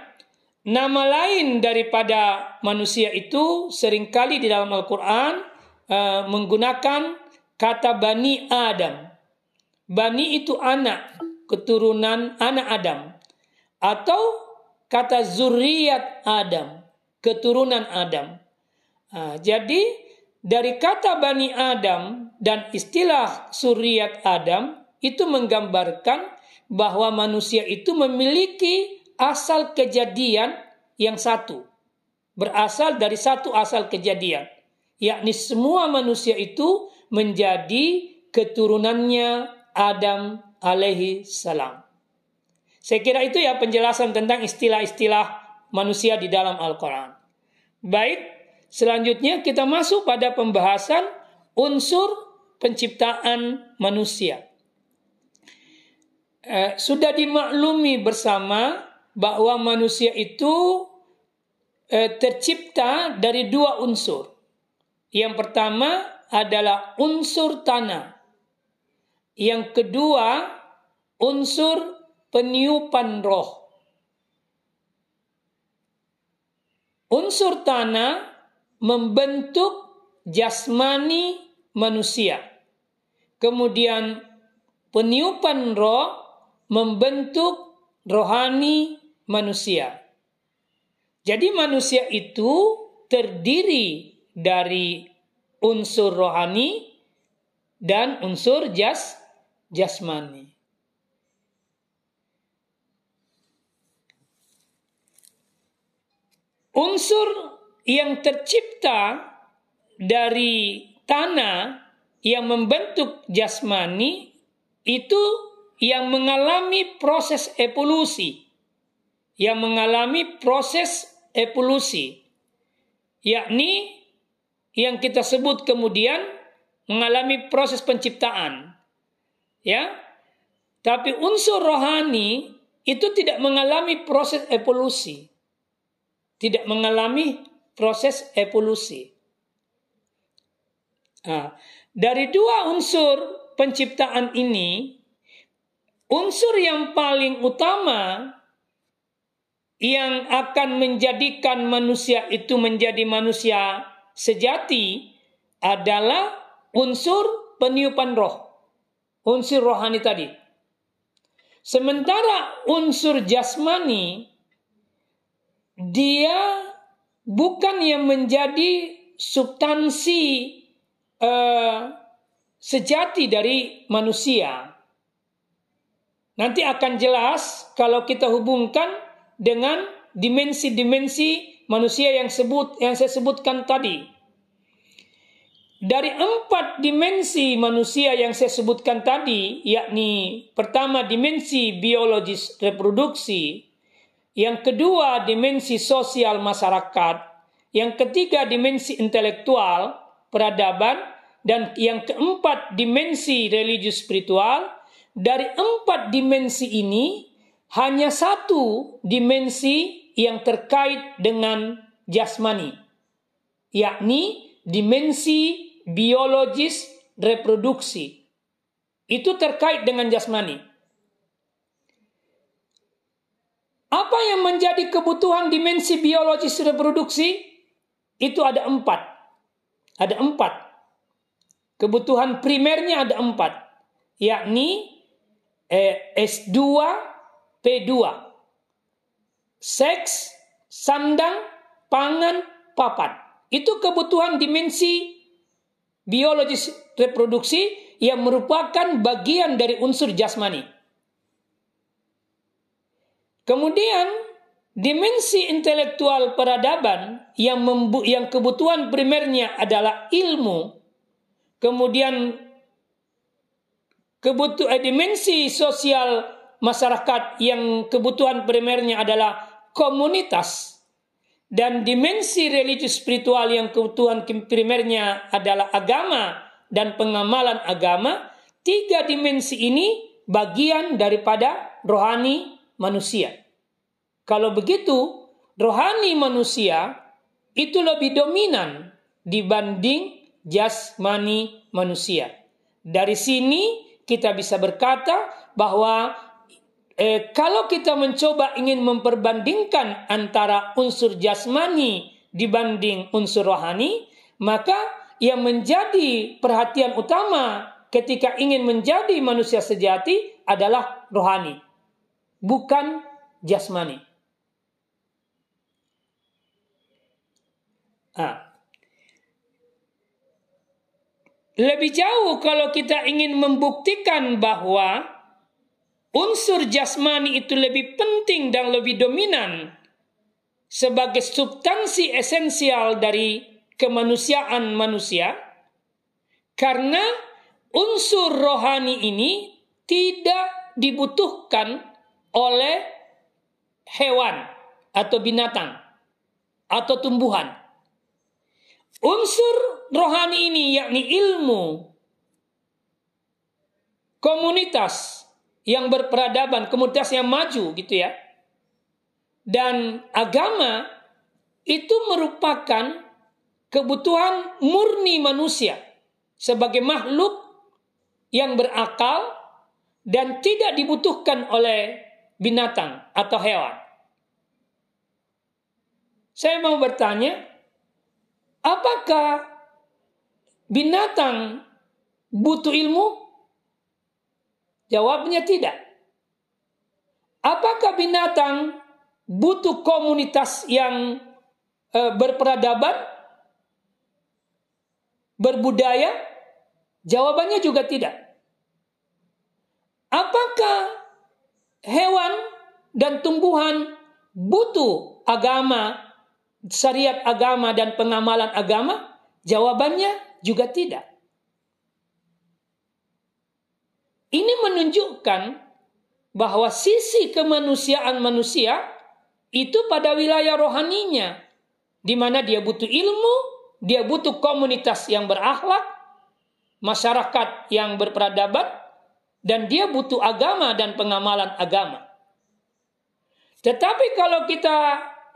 [0.63, 5.33] nama lain daripada manusia itu sering kali di dalam Al-Quran
[5.89, 7.01] eh, menggunakan
[7.59, 9.11] kata Bani Adam.
[9.91, 11.19] Bani itu anak,
[11.51, 12.99] keturunan anak Adam.
[13.83, 14.50] Atau
[14.91, 16.83] kata zuriat Adam
[17.23, 18.35] keturunan Adam.
[19.15, 19.81] Nah, jadi
[20.43, 26.27] dari kata Bani Adam dan istilah suriat Adam itu menggambarkan
[26.67, 30.57] bahwa manusia itu memiliki asal kejadian
[30.97, 31.63] yang satu.
[32.33, 34.49] Berasal dari satu asal kejadian.
[34.97, 41.80] Yakni semua manusia itu menjadi keturunannya Adam alaihi salam.
[42.81, 45.37] Saya kira itu ya penjelasan tentang istilah-istilah
[45.69, 47.13] manusia di dalam Al-Quran.
[47.85, 48.19] Baik,
[48.73, 51.05] selanjutnya kita masuk pada pembahasan
[51.53, 52.09] unsur
[52.57, 54.49] penciptaan manusia.
[56.41, 58.81] Eh, sudah dimaklumi bersama
[59.13, 60.89] bahwa manusia itu
[61.85, 64.33] eh, tercipta dari dua unsur.
[65.13, 66.01] Yang pertama
[66.33, 68.17] adalah unsur tanah.
[69.37, 70.49] Yang kedua,
[71.21, 72.00] unsur
[72.31, 73.59] peniupan roh.
[77.11, 78.23] Unsur tanah
[78.79, 79.91] membentuk
[80.23, 81.37] jasmani
[81.75, 82.39] manusia.
[83.35, 84.23] Kemudian
[84.95, 86.23] peniupan roh
[86.71, 87.75] membentuk
[88.07, 88.95] rohani
[89.27, 89.99] manusia.
[91.27, 92.79] Jadi manusia itu
[93.11, 95.03] terdiri dari
[95.61, 96.89] unsur rohani
[97.77, 99.19] dan unsur jas
[99.69, 100.50] jasmani.
[106.71, 109.31] Unsur yang tercipta
[109.99, 111.81] dari tanah
[112.21, 114.31] yang membentuk jasmani
[114.85, 115.21] itu
[115.81, 118.45] yang mengalami proses evolusi.
[119.35, 122.21] Yang mengalami proses evolusi.
[123.25, 123.89] Yakni
[124.77, 126.21] yang kita sebut kemudian
[126.85, 128.77] mengalami proses penciptaan.
[129.65, 129.97] Ya.
[130.85, 135.30] Tapi unsur rohani itu tidak mengalami proses evolusi
[136.41, 137.45] tidak mengalami
[137.77, 139.13] proses evolusi.
[141.29, 141.53] Nah,
[141.93, 143.21] dari dua unsur
[143.53, 144.97] penciptaan ini,
[146.09, 148.33] unsur yang paling utama
[149.77, 153.85] yang akan menjadikan manusia itu menjadi manusia
[154.17, 155.13] sejati
[155.61, 156.41] adalah
[156.73, 158.49] unsur peniupan roh,
[159.29, 160.25] unsur rohani tadi.
[161.61, 164.30] Sementara unsur jasmani
[165.89, 166.61] dia
[167.25, 170.23] bukan yang menjadi substansi
[171.21, 171.93] uh,
[172.61, 174.69] sejati dari manusia.
[176.37, 178.89] Nanti akan jelas kalau kita hubungkan
[179.37, 184.05] dengan dimensi-dimensi manusia yang sebut yang saya sebutkan tadi.
[185.81, 193.70] Dari empat dimensi manusia yang saya sebutkan tadi, yakni pertama dimensi biologis reproduksi,
[194.37, 197.17] yang kedua dimensi sosial masyarakat,
[197.75, 199.99] yang ketiga dimensi intelektual
[200.31, 200.97] peradaban,
[201.41, 204.69] dan yang keempat dimensi religius spiritual.
[205.11, 207.27] Dari empat dimensi ini
[207.75, 212.71] hanya satu dimensi yang terkait dengan jasmani,
[213.75, 216.87] yakni dimensi biologis
[217.19, 218.23] reproduksi.
[219.11, 220.70] Itu terkait dengan jasmani.
[223.91, 227.43] Apa yang menjadi kebutuhan dimensi biologis reproduksi?
[228.15, 229.01] Itu ada empat.
[229.99, 230.53] Ada empat.
[231.75, 233.51] Kebutuhan primernya ada empat.
[234.15, 234.87] Yakni
[235.67, 236.55] eh, S2,
[237.59, 237.91] P2.
[239.59, 240.31] Seks,
[240.71, 241.43] sandang,
[241.91, 242.47] pangan,
[242.79, 243.11] papan.
[243.51, 245.19] Itu kebutuhan dimensi
[246.07, 250.80] biologis reproduksi yang merupakan bagian dari unsur jasmani.
[253.45, 254.07] Kemudian
[254.71, 260.77] dimensi intelektual peradaban yang membu yang kebutuhan primernya adalah ilmu.
[261.61, 262.37] Kemudian
[264.21, 266.25] kebutuh eh, dimensi sosial
[266.61, 270.79] masyarakat yang kebutuhan primernya adalah komunitas
[271.51, 276.39] dan dimensi religi spiritual yang kebutuhan primernya adalah agama
[276.71, 278.31] dan pengamalan agama,
[278.63, 283.37] tiga dimensi ini bagian daripada rohani manusia.
[284.25, 285.29] Kalau begitu,
[285.61, 286.97] rohani manusia
[287.53, 288.89] itu lebih dominan
[289.21, 292.33] dibanding jasmani manusia.
[292.81, 296.17] Dari sini kita bisa berkata bahwa
[296.97, 304.09] eh, kalau kita mencoba ingin memperbandingkan antara unsur jasmani dibanding unsur rohani,
[304.41, 304.75] maka
[305.21, 311.61] yang menjadi perhatian utama ketika ingin menjadi manusia sejati adalah rohani,
[312.41, 313.05] bukan
[313.45, 314.01] jasmani.
[318.17, 318.51] Ah.
[321.55, 325.05] Lebih jauh kalau kita ingin membuktikan bahwa
[326.11, 329.71] unsur jasmani itu lebih penting dan lebih dominan
[330.71, 333.43] sebagai substansi esensial dari
[333.75, 335.35] kemanusiaan manusia
[336.55, 337.03] karena
[337.75, 339.31] unsur rohani ini
[339.87, 341.90] tidak dibutuhkan
[342.31, 342.83] oleh
[343.99, 344.47] hewan
[344.91, 345.75] atau binatang
[346.71, 347.51] atau tumbuhan.
[349.01, 349.55] Unsur
[349.91, 351.89] rohani ini yakni ilmu,
[354.21, 355.25] komunitas,
[355.65, 358.13] yang berperadaban, komunitas yang maju gitu ya.
[359.41, 360.85] Dan agama
[361.65, 363.09] itu merupakan
[363.73, 365.77] kebutuhan murni manusia
[366.37, 367.41] sebagai makhluk
[368.33, 369.33] yang berakal
[370.01, 372.10] dan tidak dibutuhkan oleh
[372.41, 373.77] binatang atau hewan.
[376.33, 377.37] Saya mau bertanya,
[378.65, 379.45] apakah
[380.65, 381.61] binatang
[382.33, 383.29] butuh ilmu?
[384.89, 385.77] Jawabnya tidak.
[387.45, 388.81] Apakah binatang
[389.29, 391.21] butuh komunitas yang
[391.93, 393.05] e, berperadaban,
[395.37, 396.09] berbudaya?
[397.05, 398.13] Jawabannya juga tidak.
[400.11, 401.00] Apakah
[401.85, 402.33] hewan
[402.93, 403.97] dan tumbuhan
[404.33, 405.97] butuh agama,
[406.69, 409.17] syariat agama dan pengamalan agama?
[409.41, 411.05] Jawabannya juga tidak.
[414.31, 415.41] Ini menunjukkan
[416.31, 418.79] bahwa sisi kemanusiaan manusia
[419.51, 421.35] itu pada wilayah rohaninya,
[421.99, 423.35] di mana dia butuh ilmu,
[423.83, 425.83] dia butuh komunitas yang berakhlak,
[426.79, 428.80] masyarakat yang berperadaban,
[429.41, 432.05] dan dia butuh agama dan pengamalan agama.
[433.61, 434.77] Tetapi kalau kita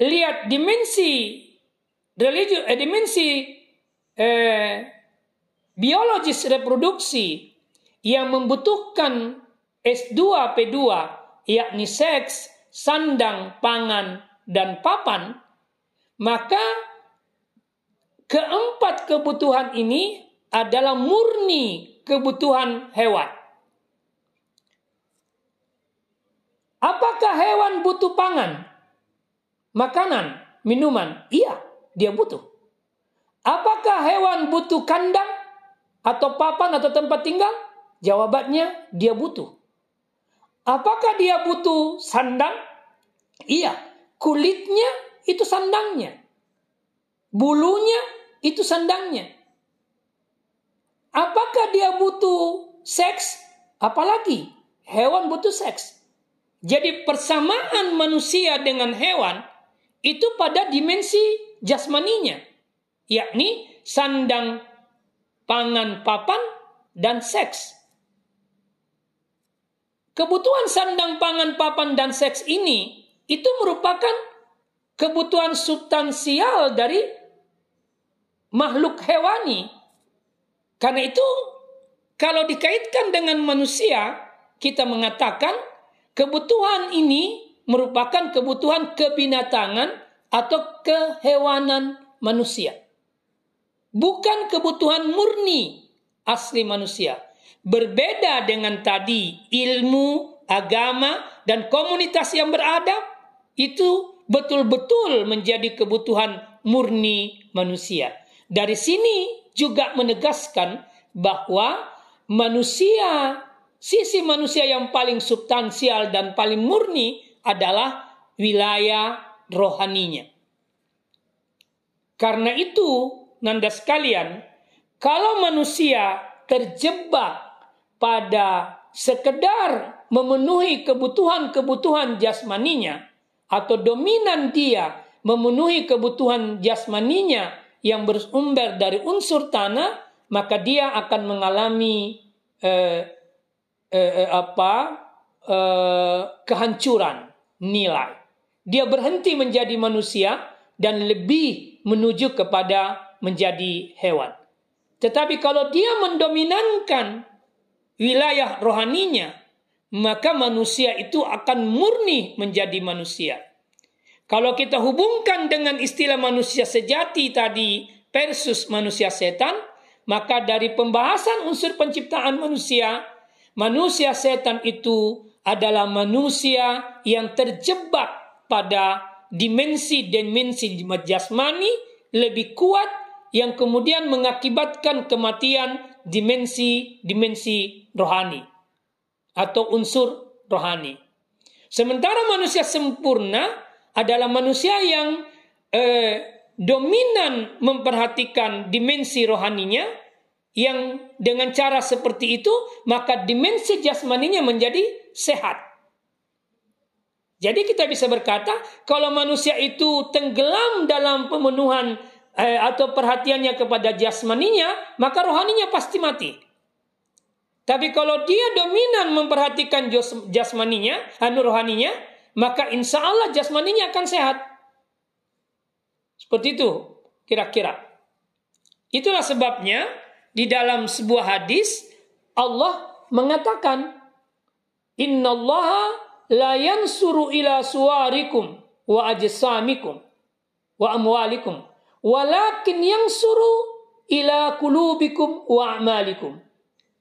[0.01, 1.45] lihat dimensi
[2.17, 3.27] religi, eh, dimensi
[4.15, 4.73] eh,
[5.75, 7.53] biologis reproduksi
[8.05, 9.41] yang membutuhkan
[9.85, 10.21] S2
[10.57, 10.77] P2
[11.45, 15.37] yakni seks, sandang, pangan, dan papan,
[16.17, 16.61] maka
[18.25, 23.34] keempat kebutuhan ini adalah murni kebutuhan hewan.
[26.85, 28.61] Apakah hewan butuh pangan?
[29.73, 31.25] Makanan, minuman?
[31.33, 31.57] Iya,
[31.97, 32.45] dia butuh.
[33.41, 35.25] Apakah hewan butuh kandang
[36.05, 37.49] atau papan atau tempat tinggal?
[38.05, 39.57] Jawabannya dia butuh.
[40.61, 42.53] Apakah dia butuh sandang?
[43.49, 43.73] Iya,
[44.21, 44.89] kulitnya
[45.25, 46.21] itu sandangnya.
[47.33, 48.01] Bulunya
[48.45, 49.25] itu sandangnya.
[51.09, 53.41] Apakah dia butuh seks?
[53.81, 54.53] Apalagi
[54.85, 56.04] hewan butuh seks.
[56.65, 59.45] Jadi persamaan manusia dengan hewan
[60.01, 61.21] itu pada dimensi
[61.61, 62.41] jasmaninya,
[63.05, 64.65] yakni sandang,
[65.45, 66.41] pangan, papan,
[66.97, 67.77] dan seks.
[70.17, 74.15] Kebutuhan sandang, pangan, papan, dan seks ini itu merupakan
[74.97, 77.03] kebutuhan substansial dari
[78.49, 79.69] makhluk hewani.
[80.81, 81.27] Karena itu
[82.17, 84.17] kalau dikaitkan dengan manusia,
[84.57, 85.53] kita mengatakan
[86.15, 89.91] Kebutuhan ini merupakan kebutuhan kebinatangan
[90.31, 92.71] atau kehewanan manusia.
[93.91, 95.85] Bukan kebutuhan murni
[96.23, 97.19] asli manusia.
[97.65, 103.01] Berbeda dengan tadi ilmu, agama, dan komunitas yang beradab,
[103.57, 108.13] itu betul-betul menjadi kebutuhan murni manusia.
[108.47, 110.83] Dari sini juga menegaskan
[111.15, 111.87] bahwa
[112.27, 113.41] manusia
[113.77, 119.21] Sisi manusia yang paling substansial dan paling murni adalah wilayah
[119.51, 120.25] rohaninya.
[122.15, 123.11] Karena itu,
[123.43, 124.41] nanda sekalian,
[124.97, 127.43] kalau manusia terjebak
[127.99, 133.03] pada sekedar memenuhi kebutuhan-kebutuhan jasmaninya
[133.51, 137.51] atau dominan dia memenuhi kebutuhan jasmaninya
[137.81, 142.21] yang bersumber dari unsur tanah, maka dia akan mengalami
[142.61, 143.09] eh,
[143.95, 144.73] eh, eh, apa
[145.47, 147.31] eh, kehancuran
[147.63, 148.11] nilai.
[148.67, 154.35] Dia berhenti menjadi manusia dan lebih menuju kepada menjadi hewan.
[154.99, 157.23] Tetapi kalau dia mendominankan
[158.01, 159.31] wilayah rohaninya,
[159.95, 163.39] maka manusia itu akan murni menjadi manusia.
[164.25, 169.53] Kalau kita hubungkan dengan istilah manusia sejati tadi versus manusia setan,
[170.09, 173.05] maka dari pembahasan unsur penciptaan manusia,
[173.55, 178.09] manusia setan itu adalah manusia yang terjebak
[178.45, 181.71] pada dimensi-dimensi jasmani
[182.15, 182.87] lebih kuat
[183.35, 188.45] yang kemudian mengakibatkan kematian dimensi-dimensi rohani
[189.35, 190.95] atau unsur rohani.
[191.67, 193.43] Sementara manusia sempurna
[193.91, 195.27] adalah manusia yang
[195.75, 196.23] eh,
[196.55, 199.83] dominan memperhatikan dimensi rohaninya
[200.55, 202.51] yang dengan cara seperti itu
[202.87, 204.81] maka dimensi jasmaninya menjadi
[205.11, 205.59] sehat.
[207.43, 208.55] Jadi kita bisa berkata
[208.87, 211.99] kalau manusia itu tenggelam dalam pemenuhan
[212.39, 216.31] eh, atau perhatiannya kepada jasmaninya maka rohaninya pasti mati.
[217.65, 219.89] Tapi kalau dia dominan memperhatikan
[220.29, 221.89] jasmaninya, anu rohaninya,
[222.37, 224.37] maka insya Allah jasmaninya akan sehat.
[226.13, 226.69] Seperti itu
[227.25, 227.81] kira-kira.
[228.93, 229.89] Itulah sebabnya
[230.35, 231.87] di dalam sebuah hadis
[232.35, 233.95] Allah mengatakan
[234.99, 235.69] Inna Allah
[236.29, 240.03] la yansuru ila suwarikum wa ajsamikum
[240.75, 241.63] wa amwalikum
[242.05, 243.75] walakin yansuru
[244.05, 246.37] ila kulubikum wa a'malikum.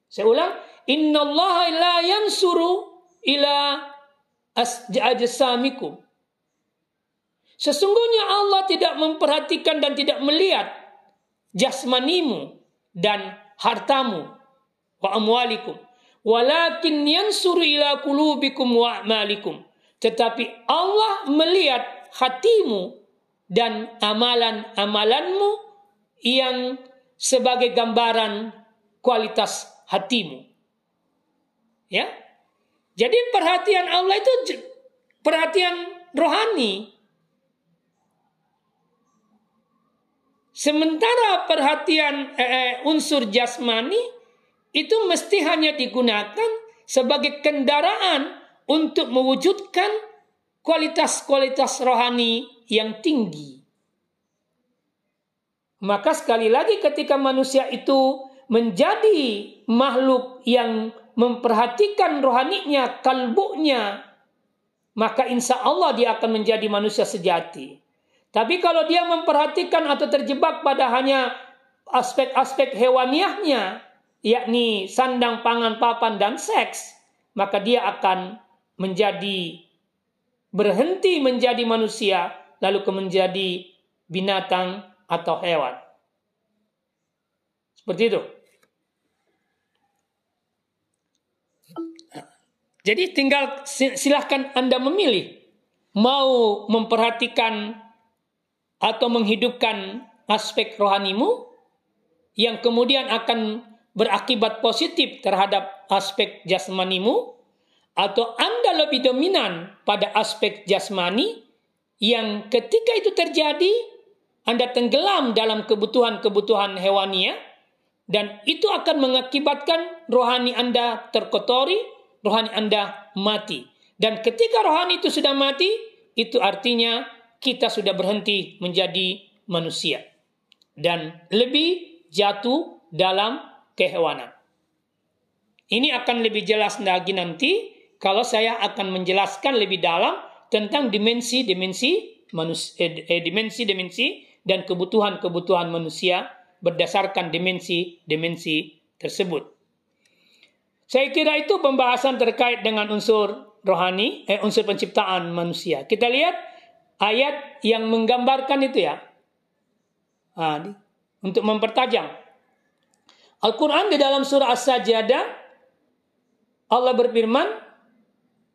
[0.09, 0.53] Saya ulang,
[0.89, 3.85] Inna Allah la yansuru ila
[4.57, 6.01] ajsamikum.
[7.55, 10.73] Sesungguhnya Allah tidak memperhatikan dan tidak melihat
[11.55, 12.54] jasmanimu
[12.95, 14.31] dan hartamu.
[15.03, 15.75] Wa amwalikum.
[16.25, 19.61] Walakin yansuru ila kulubikum wa a'malikum.
[20.01, 21.83] Tetapi Allah melihat
[22.15, 22.97] hatimu
[23.45, 25.51] dan amalan-amalanmu
[26.25, 26.81] yang
[27.19, 28.49] sebagai gambaran
[29.05, 30.41] kualitas hatimu.
[31.93, 32.09] Ya?
[32.97, 34.33] Jadi perhatian Allah itu
[35.21, 35.75] perhatian
[36.15, 36.94] rohani
[40.55, 43.99] Sementara perhatian eh, unsur jasmani
[44.71, 46.51] itu mesti hanya digunakan
[46.87, 49.91] sebagai kendaraan untuk mewujudkan
[50.63, 53.59] kualitas-kualitas rohani yang tinggi.
[55.83, 64.07] Maka sekali lagi ketika manusia itu menjadi makhluk yang memperhatikan rohaninya, kalbunya,
[64.95, 67.84] maka insya Allah dia akan menjadi manusia sejati.
[68.35, 71.31] Tapi kalau dia memperhatikan atau terjebak pada hanya
[71.87, 73.79] aspek-aspek hewaniahnya,
[74.19, 76.99] yakni sandang, pangan, papan, dan seks,
[77.31, 78.35] maka dia akan
[78.75, 79.63] menjadi
[80.51, 83.49] berhenti menjadi manusia lalu ke menjadi
[84.11, 85.79] binatang atau hewan.
[87.79, 88.21] Seperti itu.
[92.83, 93.63] Jadi tinggal
[93.95, 95.39] silahkan Anda memilih
[95.95, 97.84] mau memperhatikan
[98.79, 101.47] atau menghidupkan aspek rohanimu
[102.35, 103.63] yang kemudian akan
[103.95, 107.35] berakibat positif terhadap aspek jasmanimu
[107.95, 111.47] atau Anda lebih dominan pada aspek jasmani
[112.03, 113.71] yang ketika itu terjadi
[114.43, 117.39] Anda tenggelam dalam kebutuhan-kebutuhan hewania
[118.05, 121.79] dan itu akan mengakibatkan rohani Anda terkotori,
[122.21, 123.65] rohani Anda mati.
[123.95, 125.71] Dan ketika rohani itu sudah mati,
[126.13, 127.07] itu artinya
[127.45, 130.01] kita sudah berhenti menjadi manusia
[130.73, 133.37] dan lebih jatuh dalam
[133.77, 134.33] kehewanan.
[135.69, 140.17] Ini akan lebih jelas lagi nanti kalau saya akan menjelaskan lebih dalam
[140.49, 146.29] tentang dimensi-dimensi manusia, eh, dimensi-dimensi dan kebutuhan-kebutuhan manusia
[146.61, 149.43] berdasarkan dimensi-dimensi tersebut.
[150.85, 155.89] Saya kira itu pembahasan terkait dengan unsur rohani, eh, unsur penciptaan manusia.
[155.89, 156.54] Kita lihat
[156.99, 158.99] ayat yang menggambarkan itu ya.
[161.23, 162.11] Untuk mempertajam.
[163.39, 165.23] Al-Quran di dalam surah As-Sajadah,
[166.71, 167.47] Allah berfirman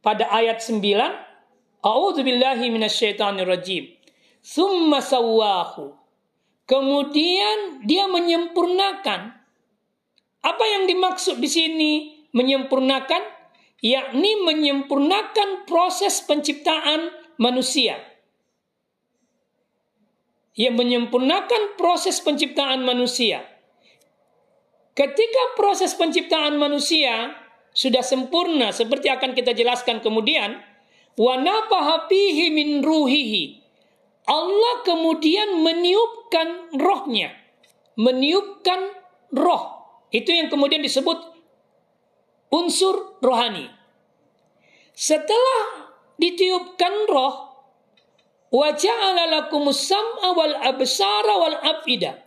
[0.03, 0.83] pada ayat 9,
[1.81, 3.87] A'udzu billahi minasyaitonir rajim.
[4.43, 5.95] Summa sawwahu.
[6.67, 9.21] Kemudian dia menyempurnakan.
[10.41, 11.93] Apa yang dimaksud di sini
[12.35, 13.39] menyempurnakan?
[13.81, 17.09] Yakni menyempurnakan proses penciptaan
[17.41, 17.97] manusia.
[20.59, 23.47] Yang menyempurnakan proses penciptaan manusia.
[24.95, 27.33] Ketika proses penciptaan manusia
[27.71, 30.59] sudah sempurna seperti akan kita jelaskan kemudian,
[32.51, 33.63] min ruhihi.
[34.27, 37.35] Allah kemudian meniupkan rohnya.
[37.99, 38.95] Meniupkan
[39.35, 39.81] roh.
[40.11, 41.19] Itu yang kemudian disebut
[42.51, 43.71] unsur rohani.
[44.95, 47.50] Setelah ditiupkan roh,
[48.51, 52.19] waja'ala lakumus sam'a wal absara wal afida.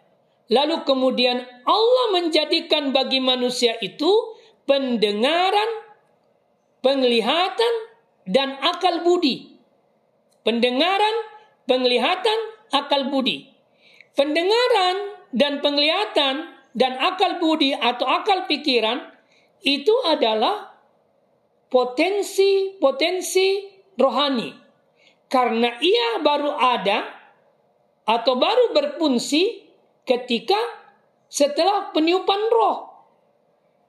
[0.51, 4.11] Lalu kemudian Allah menjadikan bagi manusia itu
[4.67, 5.69] pendengaran,
[6.83, 7.73] penglihatan,
[8.27, 9.59] dan akal budi.
[10.43, 11.15] Pendengaran,
[11.67, 12.39] penglihatan,
[12.75, 13.51] akal budi.
[14.13, 19.01] Pendengaran dan penglihatan dan akal budi atau akal pikiran
[19.63, 20.75] itu adalah
[21.71, 23.47] potensi-potensi
[23.97, 24.62] rohani.
[25.33, 27.09] Karena ia baru ada
[28.05, 29.65] atau baru berfungsi
[30.05, 30.59] ketika
[31.25, 32.93] setelah peniupan roh.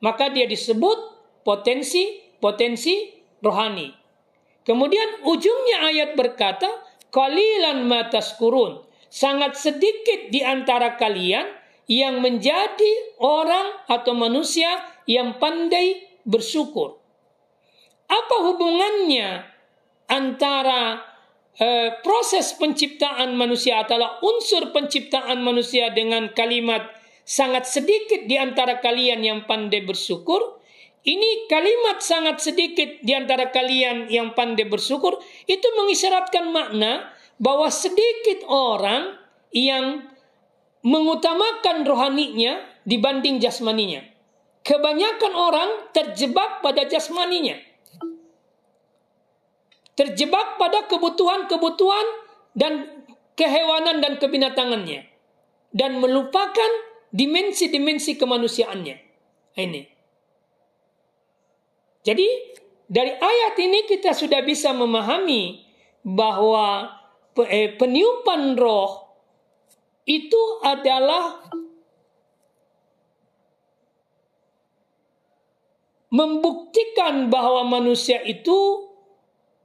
[0.01, 0.97] Maka dia disebut
[1.45, 3.13] potensi-potensi
[3.45, 3.93] rohani.
[4.65, 6.81] Kemudian ujungnya ayat berkata,
[7.13, 8.81] Kalilan matas kurun.
[9.13, 11.47] Sangat sedikit di antara kalian
[11.87, 14.67] yang menjadi orang atau manusia
[15.07, 16.99] yang pandai bersyukur.
[18.11, 19.47] Apa hubungannya
[20.11, 21.14] antara
[21.59, 26.89] eh, proses penciptaan manusia atau unsur penciptaan manusia dengan kalimat
[27.25, 30.61] sangat sedikit di antara kalian yang pandai bersyukur
[31.05, 38.41] ini kalimat sangat sedikit di antara kalian yang pandai bersyukur itu mengisyaratkan makna bahwa sedikit
[38.49, 39.21] orang
[39.53, 40.09] yang
[40.81, 44.01] mengutamakan rohaninya dibanding jasmaninya.
[44.65, 47.61] Kebanyakan orang terjebak pada jasmaninya.
[49.95, 52.07] Terjebak pada kebutuhan-kebutuhan
[52.55, 52.91] dan
[53.39, 55.07] kehewanan dan kebinatangannya.
[55.75, 56.71] Dan melupakan
[57.15, 58.97] dimensi-dimensi kemanusiaannya.
[59.55, 59.83] Ini.
[62.05, 62.29] Jadi
[62.91, 65.65] dari ayat ini kita sudah bisa memahami
[66.05, 66.91] bahwa
[67.49, 69.09] eh, peniupan roh
[70.05, 71.49] itu adalah
[76.13, 78.87] membuktikan bahwa manusia itu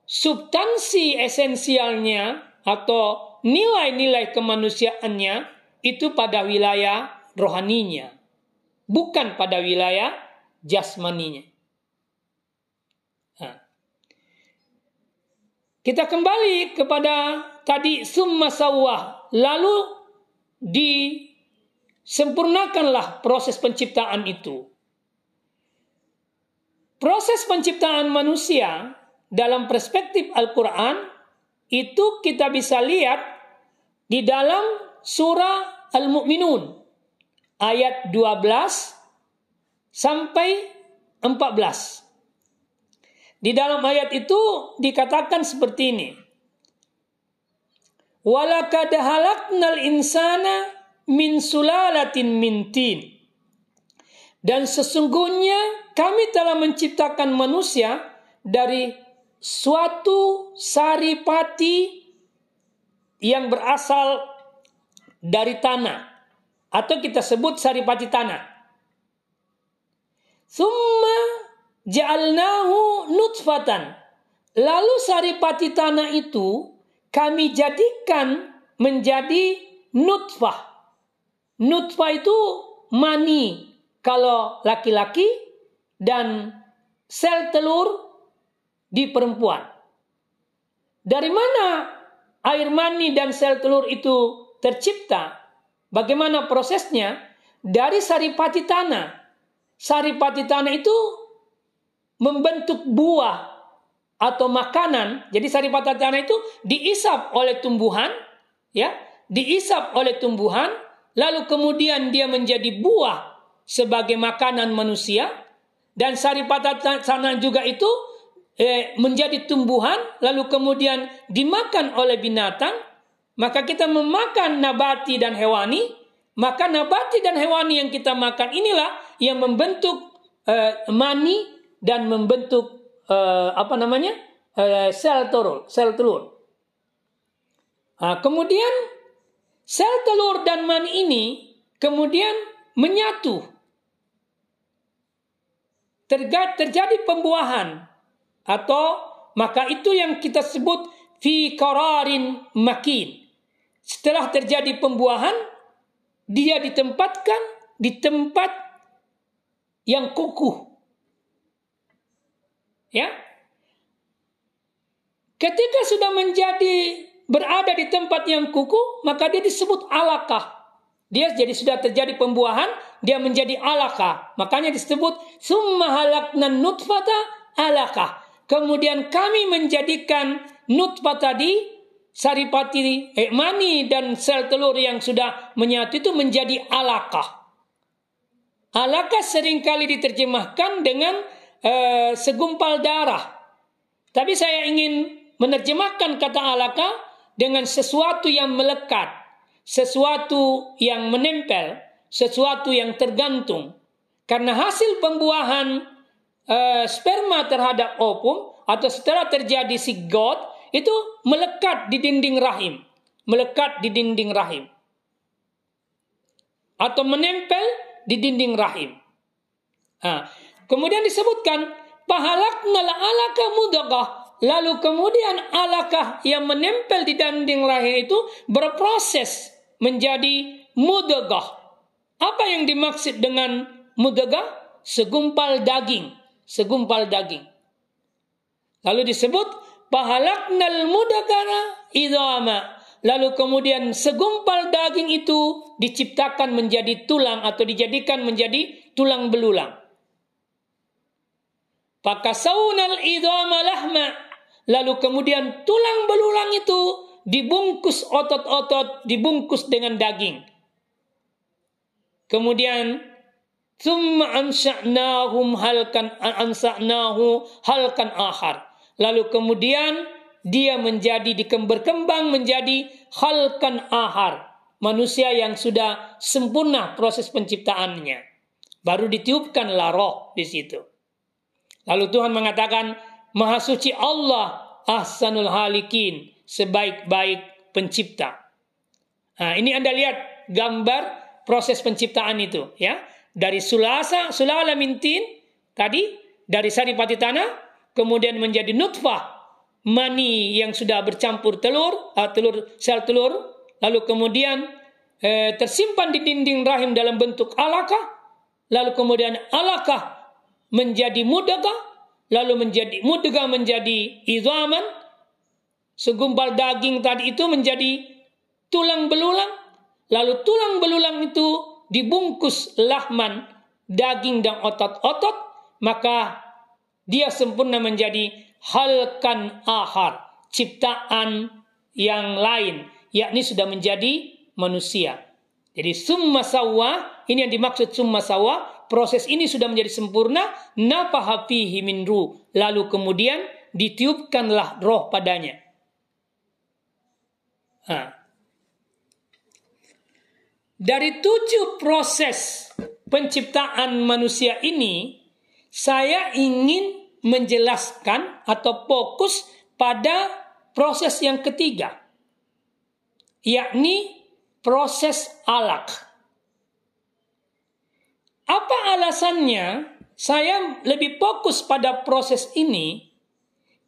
[0.10, 5.46] substansi esensialnya atau nilai-nilai kemanusiaannya
[5.86, 8.10] itu pada wilayah rohaninya,
[8.90, 10.18] bukan pada wilayah
[10.66, 11.46] jasmaninya.
[15.80, 19.32] Kita kembali kepada tadi summa sawah.
[19.32, 19.96] Lalu
[20.60, 24.68] disempurnakanlah proses penciptaan itu.
[27.00, 28.99] Proses penciptaan manusia
[29.30, 31.06] dalam perspektif Al-Quran
[31.70, 33.22] itu kita bisa lihat
[34.10, 34.66] di dalam
[35.06, 36.82] surah Al-Mu'minun
[37.62, 40.50] ayat 12 sampai
[41.22, 42.10] 14.
[43.40, 44.36] Di dalam ayat itu
[44.82, 46.10] dikatakan seperti ini.
[48.26, 50.76] Walakad halaknal insana
[51.08, 53.00] min sulalatin min tin.
[54.40, 58.00] Dan sesungguhnya kami telah menciptakan manusia
[58.44, 59.09] dari
[59.40, 62.08] suatu saripati
[63.24, 64.24] yang berasal
[65.20, 66.08] dari tanah
[66.72, 68.40] atau kita sebut saripati tanah.
[70.48, 71.18] Summa
[71.88, 73.96] ja'alnahu nutfatan.
[74.60, 76.74] Lalu saripati tanah itu
[77.10, 79.60] kami jadikan menjadi
[79.96, 80.68] nutfah.
[81.60, 82.38] Nutfah itu
[82.96, 85.28] mani kalau laki-laki
[86.00, 86.56] dan
[87.06, 88.09] sel telur
[88.90, 89.64] di perempuan.
[91.06, 91.90] Dari mana
[92.44, 95.38] air mani dan sel telur itu tercipta?
[95.90, 97.18] Bagaimana prosesnya?
[97.62, 99.16] Dari saripati tanah.
[99.80, 100.98] Saripati tanah itu
[102.20, 103.48] membentuk buah
[104.20, 105.32] atau makanan.
[105.32, 106.36] Jadi saripati tanah itu
[106.68, 108.12] diisap oleh tumbuhan,
[108.76, 108.92] ya,
[109.30, 110.74] diisap oleh tumbuhan
[111.14, 115.30] lalu kemudian dia menjadi buah sebagai makanan manusia
[115.94, 117.88] dan saripata sana juga itu
[118.60, 122.76] eh, menjadi tumbuhan lalu kemudian dimakan oleh binatang
[123.40, 125.96] maka kita memakan nabati dan hewani
[126.36, 130.12] maka nabati dan hewani yang kita makan inilah yang membentuk
[130.44, 131.48] eh, mani
[131.80, 134.12] dan membentuk eh, apa namanya?
[134.60, 136.36] Eh, sel telur sel telur.
[138.00, 139.00] Nah, kemudian
[139.70, 141.24] Sel telur dan mani ini
[141.78, 142.34] kemudian
[142.74, 143.46] menyatu.
[146.10, 147.86] Terjadi pembuahan
[148.46, 149.10] atau
[149.40, 150.90] maka itu yang kita sebut
[151.24, 153.24] fi qararin makin.
[153.84, 155.34] Setelah terjadi pembuahan,
[156.30, 157.42] dia ditempatkan
[157.82, 158.52] di tempat
[159.90, 160.70] yang kukuh.
[162.94, 163.10] Ya.
[165.40, 170.60] Ketika sudah menjadi berada di tempat yang kuku, maka dia disebut alakah.
[171.10, 172.70] Dia jadi sudah terjadi pembuahan,
[173.02, 174.38] dia menjadi alakah.
[174.38, 177.18] Makanya disebut summa halakna nutfata
[177.58, 178.29] alakah.
[178.50, 181.70] Kemudian kami menjadikan nutfah tadi
[182.10, 183.30] saripati eh,
[183.86, 187.46] dan sel telur yang sudah menyatu itu menjadi alakah.
[188.74, 191.22] Alakah sering kali diterjemahkan dengan
[191.62, 193.38] eh, segumpal darah.
[194.10, 196.94] Tapi saya ingin menerjemahkan kata alakah
[197.38, 199.14] dengan sesuatu yang melekat,
[199.62, 201.78] sesuatu yang menempel,
[202.10, 203.78] sesuatu yang tergantung.
[204.26, 205.99] Karena hasil pembuahan
[206.50, 210.42] uh, sperma terhadap ovum atau setelah terjadi sigot
[210.74, 210.92] itu
[211.26, 212.82] melekat di dinding rahim,
[213.30, 214.66] melekat di dinding rahim.
[216.80, 217.66] Atau menempel
[218.08, 218.96] di dinding rahim.
[220.00, 220.32] Nah,
[220.66, 221.76] kemudian disebutkan
[222.08, 224.08] pahalakna alaka mudagah
[224.40, 229.52] Lalu kemudian alakah yang menempel di dinding rahim itu berproses
[229.84, 231.60] menjadi mudagah.
[232.20, 233.68] Apa yang dimaksud dengan
[234.00, 234.60] mudagah?
[234.80, 236.16] Segumpal daging.
[236.50, 237.46] Segumpal daging.
[238.82, 239.46] Lalu disebut
[239.94, 241.62] pahalaknal mudagara
[241.94, 242.82] idama.
[243.06, 249.78] Lalu kemudian segumpal daging itu diciptakan menjadi tulang atau dijadikan menjadi tulang belulang.
[252.02, 254.30] Pakasaunal idama lahma
[254.70, 256.82] Lalu kemudian tulang belulang itu
[257.26, 260.46] dibungkus otot-otot, dibungkus dengan daging.
[262.30, 263.02] Kemudian
[263.80, 268.68] Thumma ansha'nahum halkan ansa'nahu halkan ahar.
[269.00, 270.04] Lalu kemudian
[270.44, 274.52] dia menjadi berkembang menjadi halkan ahar.
[274.80, 278.20] Manusia yang sudah sempurna proses penciptaannya.
[278.80, 280.80] Baru ditiupkanlah roh di situ.
[281.84, 282.96] Lalu Tuhan mengatakan,
[283.36, 288.40] Maha suci Allah ahsanul halikin sebaik-baik pencipta.
[289.40, 291.04] Nah, ini Anda lihat gambar
[291.46, 292.98] proses penciptaan itu ya.
[293.34, 295.22] Dari sulasa, sulala mintin
[295.78, 296.18] tadi
[296.50, 297.48] dari saripati tanah
[297.94, 299.38] kemudian menjadi nutfah
[299.86, 304.68] mani yang sudah bercampur telur, uh, telur sel telur, lalu kemudian
[305.24, 308.12] eh, tersimpan di dinding rahim dalam bentuk alakah,
[308.72, 310.20] lalu kemudian alakah
[310.76, 311.90] menjadi mudagah,
[312.30, 314.86] lalu menjadi mudga menjadi izaman
[315.98, 318.06] segumpal daging tadi itu menjadi
[318.70, 319.52] tulang belulang
[320.14, 321.48] lalu tulang belulang itu
[321.90, 323.46] dibungkus lahman
[323.90, 325.36] daging dan otot-otot
[325.82, 326.46] maka
[327.10, 328.30] dia sempurna menjadi
[328.74, 331.50] halkan ahar ciptaan
[331.98, 335.18] yang lain yakni sudah menjadi manusia
[335.74, 341.86] jadi summa sawa ini yang dimaksud summa sawa proses ini sudah menjadi sempurna, nafaha fihi
[341.86, 342.04] min.
[342.58, 345.62] Lalu kemudian ditiupkanlah roh padanya.
[347.88, 348.19] Nah.
[350.80, 352.72] Dari tujuh proses
[353.12, 355.20] penciptaan manusia ini,
[355.68, 359.44] saya ingin menjelaskan atau fokus
[359.76, 360.32] pada
[360.72, 362.00] proses yang ketiga,
[363.44, 364.24] yakni
[364.64, 365.92] proses alak.
[368.48, 369.84] Apa alasannya
[370.16, 373.04] saya lebih fokus pada proses ini?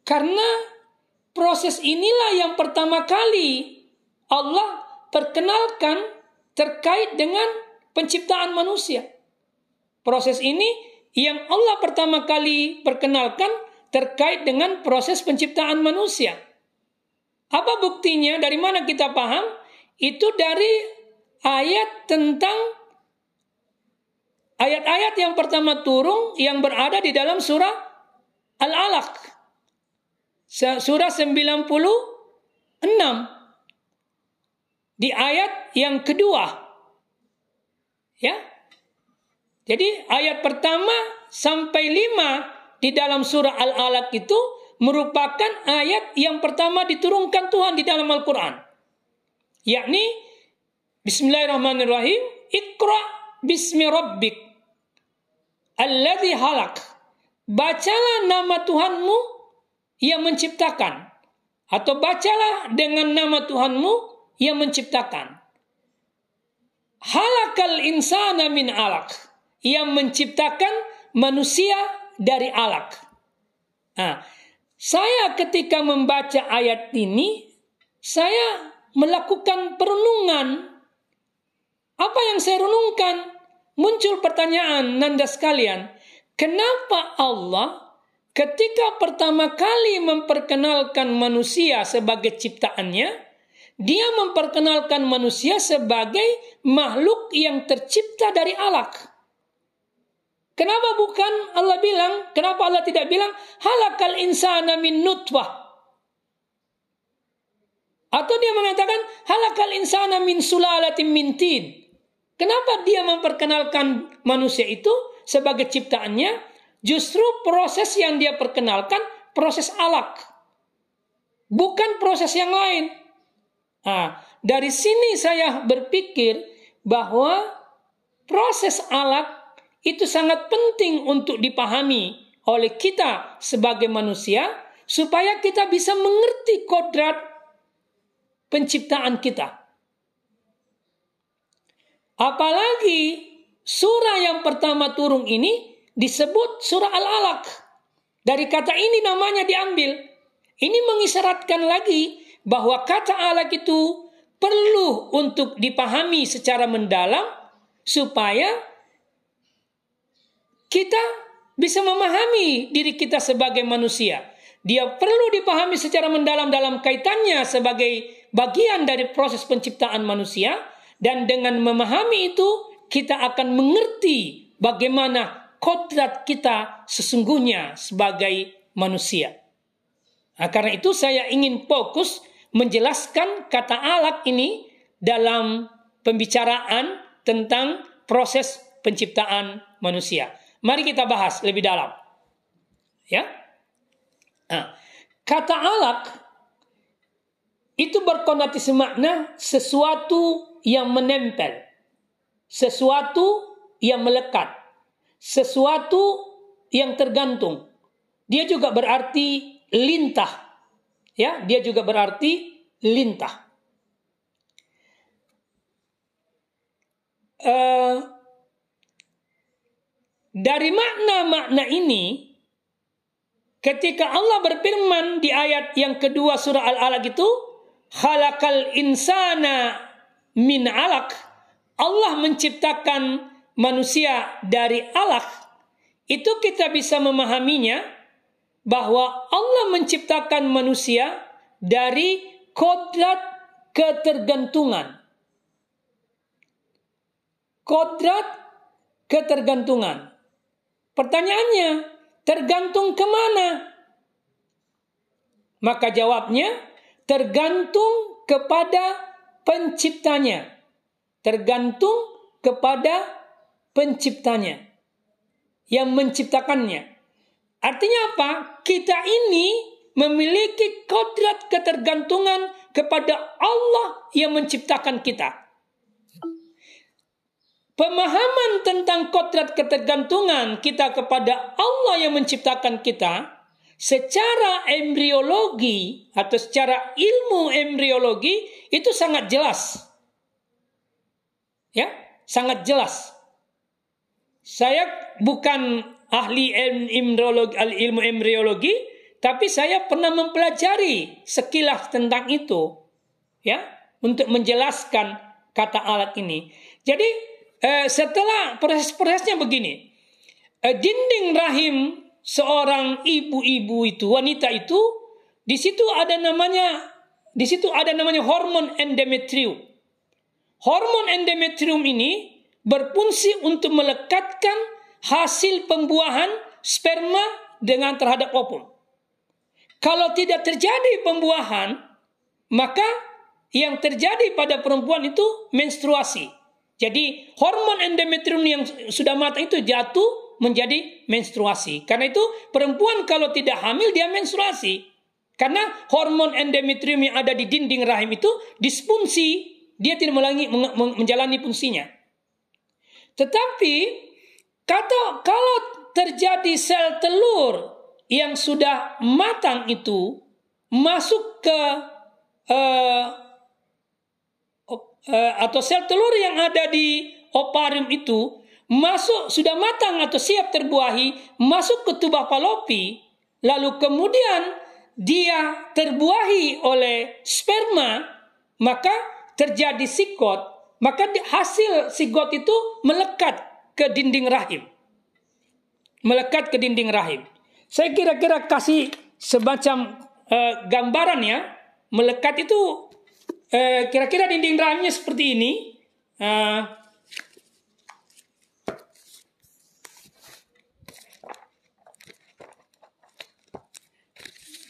[0.04, 0.44] Karena
[1.32, 3.80] proses inilah yang pertama kali
[4.28, 6.20] Allah perkenalkan
[6.52, 7.46] terkait dengan
[7.96, 9.08] penciptaan manusia.
[10.02, 10.66] Proses ini
[11.12, 13.48] yang Allah pertama kali perkenalkan
[13.92, 16.40] terkait dengan proses penciptaan manusia.
[17.52, 18.40] Apa buktinya?
[18.40, 19.44] Dari mana kita paham?
[20.00, 20.72] Itu dari
[21.44, 22.56] ayat tentang
[24.56, 27.76] ayat-ayat yang pertama turun yang berada di dalam surah
[28.56, 29.10] Al-Alaq.
[30.80, 31.68] Surah 96
[35.02, 36.46] di ayat yang kedua.
[38.22, 38.38] Ya.
[39.66, 40.94] Jadi ayat pertama
[41.26, 42.46] sampai lima
[42.78, 44.38] di dalam surah Al-Alaq itu
[44.78, 48.62] merupakan ayat yang pertama diturunkan Tuhan di dalam Al-Quran.
[49.66, 50.02] Yakni
[51.02, 53.00] Bismillahirrahmanirrahim Iqra
[53.42, 54.38] bismi rabbik
[55.82, 56.78] Alladhi halak
[57.46, 59.18] Bacalah nama Tuhanmu
[59.98, 61.10] yang menciptakan
[61.70, 65.40] atau bacalah dengan nama Tuhanmu yang menciptakan.
[67.02, 69.10] Halakal insana min alak.
[69.62, 70.74] Yang menciptakan
[71.14, 71.76] manusia
[72.18, 72.98] dari alak.
[73.98, 74.24] Nah,
[74.78, 77.46] saya ketika membaca ayat ini,
[78.02, 80.66] saya melakukan perenungan.
[81.94, 83.30] Apa yang saya renungkan?
[83.78, 85.88] Muncul pertanyaan nanda sekalian.
[86.34, 87.94] Kenapa Allah
[88.34, 93.31] ketika pertama kali memperkenalkan manusia sebagai ciptaannya,
[93.80, 99.12] dia memperkenalkan manusia sebagai makhluk yang tercipta dari alak.
[100.52, 103.32] Kenapa bukan Allah bilang, kenapa Allah tidak bilang
[103.64, 105.48] halakal insana min nutwah?
[108.12, 111.72] Atau dia mengatakan halakal insana min sulalatin min tin.
[112.36, 114.92] Kenapa dia memperkenalkan manusia itu
[115.24, 116.52] sebagai ciptaannya?
[116.84, 119.00] Justru proses yang dia perkenalkan
[119.32, 120.20] proses alak.
[121.48, 123.01] Bukan proses yang lain.
[123.82, 126.38] Nah, dari sini saya berpikir
[126.86, 127.42] bahwa
[128.26, 129.26] proses alat
[129.82, 132.14] itu sangat penting untuk dipahami
[132.46, 134.46] oleh kita sebagai manusia
[134.86, 137.18] supaya kita bisa mengerti kodrat
[138.50, 139.62] penciptaan kita.
[142.22, 143.30] Apalagi
[143.66, 147.42] surah yang pertama turun ini disebut surah Al-Alaq.
[148.22, 149.98] Dari kata ini namanya diambil.
[150.62, 154.10] Ini mengisyaratkan lagi bahwa kata Allah itu
[154.42, 157.22] perlu untuk dipahami secara mendalam
[157.86, 158.50] supaya
[160.66, 161.02] kita
[161.54, 164.24] bisa memahami diri kita sebagai manusia.
[164.62, 170.54] Dia perlu dipahami secara mendalam dalam kaitannya sebagai bagian dari proses penciptaan manusia
[171.02, 172.48] dan dengan memahami itu
[172.86, 179.38] kita akan mengerti bagaimana kodrat kita sesungguhnya sebagai manusia.
[180.38, 182.22] Nah, karena itu saya ingin fokus
[182.52, 184.68] menjelaskan kata alat ini
[185.00, 185.66] dalam
[186.04, 190.30] pembicaraan tentang proses penciptaan manusia.
[190.62, 191.90] Mari kita bahas lebih dalam.
[193.08, 193.26] Ya.
[194.46, 194.76] Nah,
[195.26, 196.00] kata alat
[197.80, 201.66] itu berkonotasi makna sesuatu yang menempel,
[202.46, 204.54] sesuatu yang melekat,
[205.18, 206.30] sesuatu
[206.70, 207.66] yang tergantung.
[208.30, 210.41] Dia juga berarti lintah
[211.16, 213.44] ya dia juga berarti lintah.
[217.42, 217.98] Uh,
[220.30, 222.32] dari makna-makna ini,
[223.58, 227.28] ketika Allah berfirman di ayat yang kedua surah Al-Alaq itu,
[227.98, 229.76] halakal insana
[230.38, 231.12] min alaq,
[231.76, 235.26] Allah menciptakan manusia dari alaq,
[236.08, 237.82] itu kita bisa memahaminya
[238.62, 241.18] bahwa Allah menciptakan manusia
[241.58, 242.22] dari
[242.54, 243.18] kodrat
[243.74, 245.02] ketergantungan.
[247.62, 248.26] Kodrat
[249.06, 250.10] ketergantungan.
[250.92, 251.70] Pertanyaannya,
[252.26, 253.48] tergantung ke mana?
[255.62, 256.50] Maka jawabnya,
[257.06, 259.14] tergantung kepada
[259.46, 260.50] penciptanya.
[261.22, 263.06] Tergantung kepada
[263.72, 264.72] penciptanya.
[265.72, 266.91] yang menciptakannya.
[267.62, 268.30] Artinya apa?
[268.66, 269.48] Kita ini
[269.94, 275.30] memiliki kodrat ketergantungan kepada Allah yang menciptakan kita.
[277.72, 283.42] Pemahaman tentang kodrat ketergantungan kita kepada Allah yang menciptakan kita
[283.80, 289.88] secara embriologi atau secara ilmu embriologi itu sangat jelas.
[291.72, 291.88] Ya,
[292.28, 293.16] sangat jelas.
[294.44, 294.86] Saya
[295.18, 295.82] bukan
[296.12, 296.52] ahli
[296.92, 298.74] embriologi, ilmu embriologi,
[299.18, 302.78] tapi saya pernah mempelajari sekilas tentang itu.
[303.42, 303.58] Ya,
[304.02, 305.18] untuk menjelaskan
[305.50, 306.52] kata alat ini.
[306.86, 307.08] Jadi
[307.62, 309.90] eh, setelah proses-prosesnya begini,
[310.62, 311.76] eh, dinding rahim
[312.22, 314.78] seorang ibu-ibu itu, wanita itu,
[315.42, 316.86] di situ ada namanya,
[317.34, 319.58] di situ ada namanya hormon endometrium.
[320.62, 324.58] Hormon endometrium ini berfungsi untuk melekatkan
[325.02, 326.30] hasil pembuahan
[326.62, 327.22] sperma
[327.58, 328.70] dengan terhadap ovum.
[329.82, 331.74] Kalau tidak terjadi pembuahan,
[332.54, 332.86] maka
[333.50, 336.30] yang terjadi pada perempuan itu menstruasi.
[336.78, 341.86] Jadi hormon endometrium yang sudah matang itu jatuh menjadi menstruasi.
[341.86, 344.86] Karena itu perempuan kalau tidak hamil dia menstruasi.
[345.38, 348.30] Karena hormon endometrium yang ada di dinding rahim itu
[348.62, 350.46] disfungsi, dia tidak melangi,
[350.78, 351.86] menjalani fungsinya.
[353.18, 353.74] Tetapi
[354.68, 355.58] kata kalau
[355.92, 357.76] terjadi sel telur
[358.08, 360.20] yang sudah matang itu
[360.72, 361.60] masuk ke
[362.52, 363.04] uh,
[365.08, 368.42] uh, atau sel telur yang ada di ovarium itu
[368.72, 373.04] masuk sudah matang atau siap terbuahi, masuk ke tubuh palopi,
[373.44, 374.56] lalu kemudian
[374.96, 378.00] dia terbuahi oleh sperma,
[378.64, 378.92] maka
[379.36, 380.40] terjadi sikot,
[380.80, 382.56] maka hasil sikot itu
[382.88, 384.62] melekat ke dinding rahim.
[386.02, 387.22] Melekat ke dinding rahim.
[387.70, 391.46] Saya kira-kira kasih semacam uh, gambaran ya,
[391.94, 392.90] melekat itu
[393.54, 395.50] uh, kira-kira dinding rahimnya seperti ini.
[396.20, 396.82] Uh,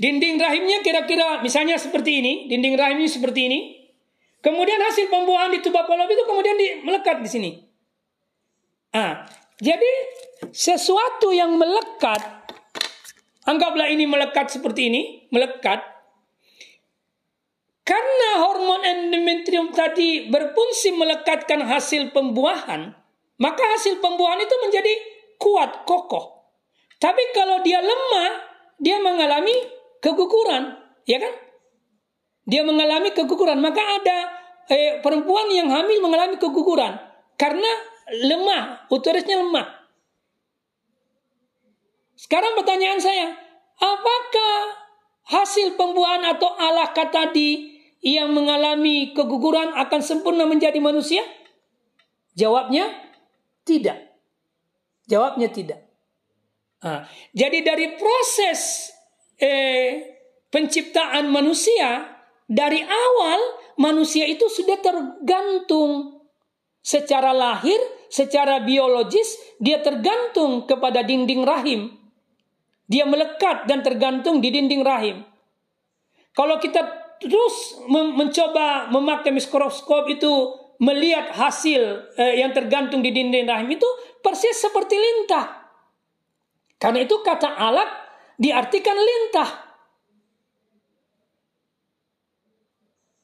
[0.02, 3.58] Dinding rahimnya kira-kira misalnya seperti ini, dinding rahimnya seperti ini.
[4.42, 7.50] Kemudian hasil pembuahan di tuba polop itu kemudian di, melekat di sini.
[8.92, 9.24] Ah,
[9.56, 9.92] jadi
[10.52, 12.20] sesuatu yang melekat,
[13.48, 15.80] anggaplah ini melekat seperti ini, melekat.
[17.82, 22.92] Karena hormon endometrium tadi berfungsi melekatkan hasil pembuahan,
[23.40, 24.94] maka hasil pembuahan itu menjadi
[25.40, 26.52] kuat, kokoh.
[27.00, 28.32] Tapi kalau dia lemah,
[28.78, 29.56] dia mengalami
[29.98, 30.78] keguguran,
[31.08, 31.34] ya kan?
[32.46, 34.18] Dia mengalami keguguran, maka ada
[34.70, 36.94] eh, perempuan yang hamil mengalami keguguran
[37.34, 37.72] karena
[38.10, 39.68] lemah, uterusnya lemah.
[42.18, 43.34] Sekarang pertanyaan saya,
[43.78, 44.56] apakah
[45.26, 46.54] hasil pembuahan atau
[46.94, 51.22] kata tadi yang mengalami keguguran akan sempurna menjadi manusia?
[52.38, 52.90] Jawabnya
[53.66, 54.14] tidak.
[55.10, 55.80] Jawabnya tidak.
[56.82, 58.90] Nah, jadi dari proses
[59.38, 60.18] eh,
[60.50, 62.06] penciptaan manusia
[62.46, 63.40] dari awal
[63.78, 66.21] manusia itu sudah tergantung
[66.82, 67.78] secara lahir,
[68.10, 71.94] secara biologis dia tergantung kepada dinding rahim.
[72.90, 75.24] Dia melekat dan tergantung di dinding rahim.
[76.36, 76.82] Kalau kita
[77.22, 83.86] terus mencoba memakai mikroskop itu melihat hasil eh, yang tergantung di dinding rahim itu
[84.20, 85.62] persis seperti lintah.
[86.82, 87.86] Karena itu kata alat
[88.42, 89.72] diartikan lintah.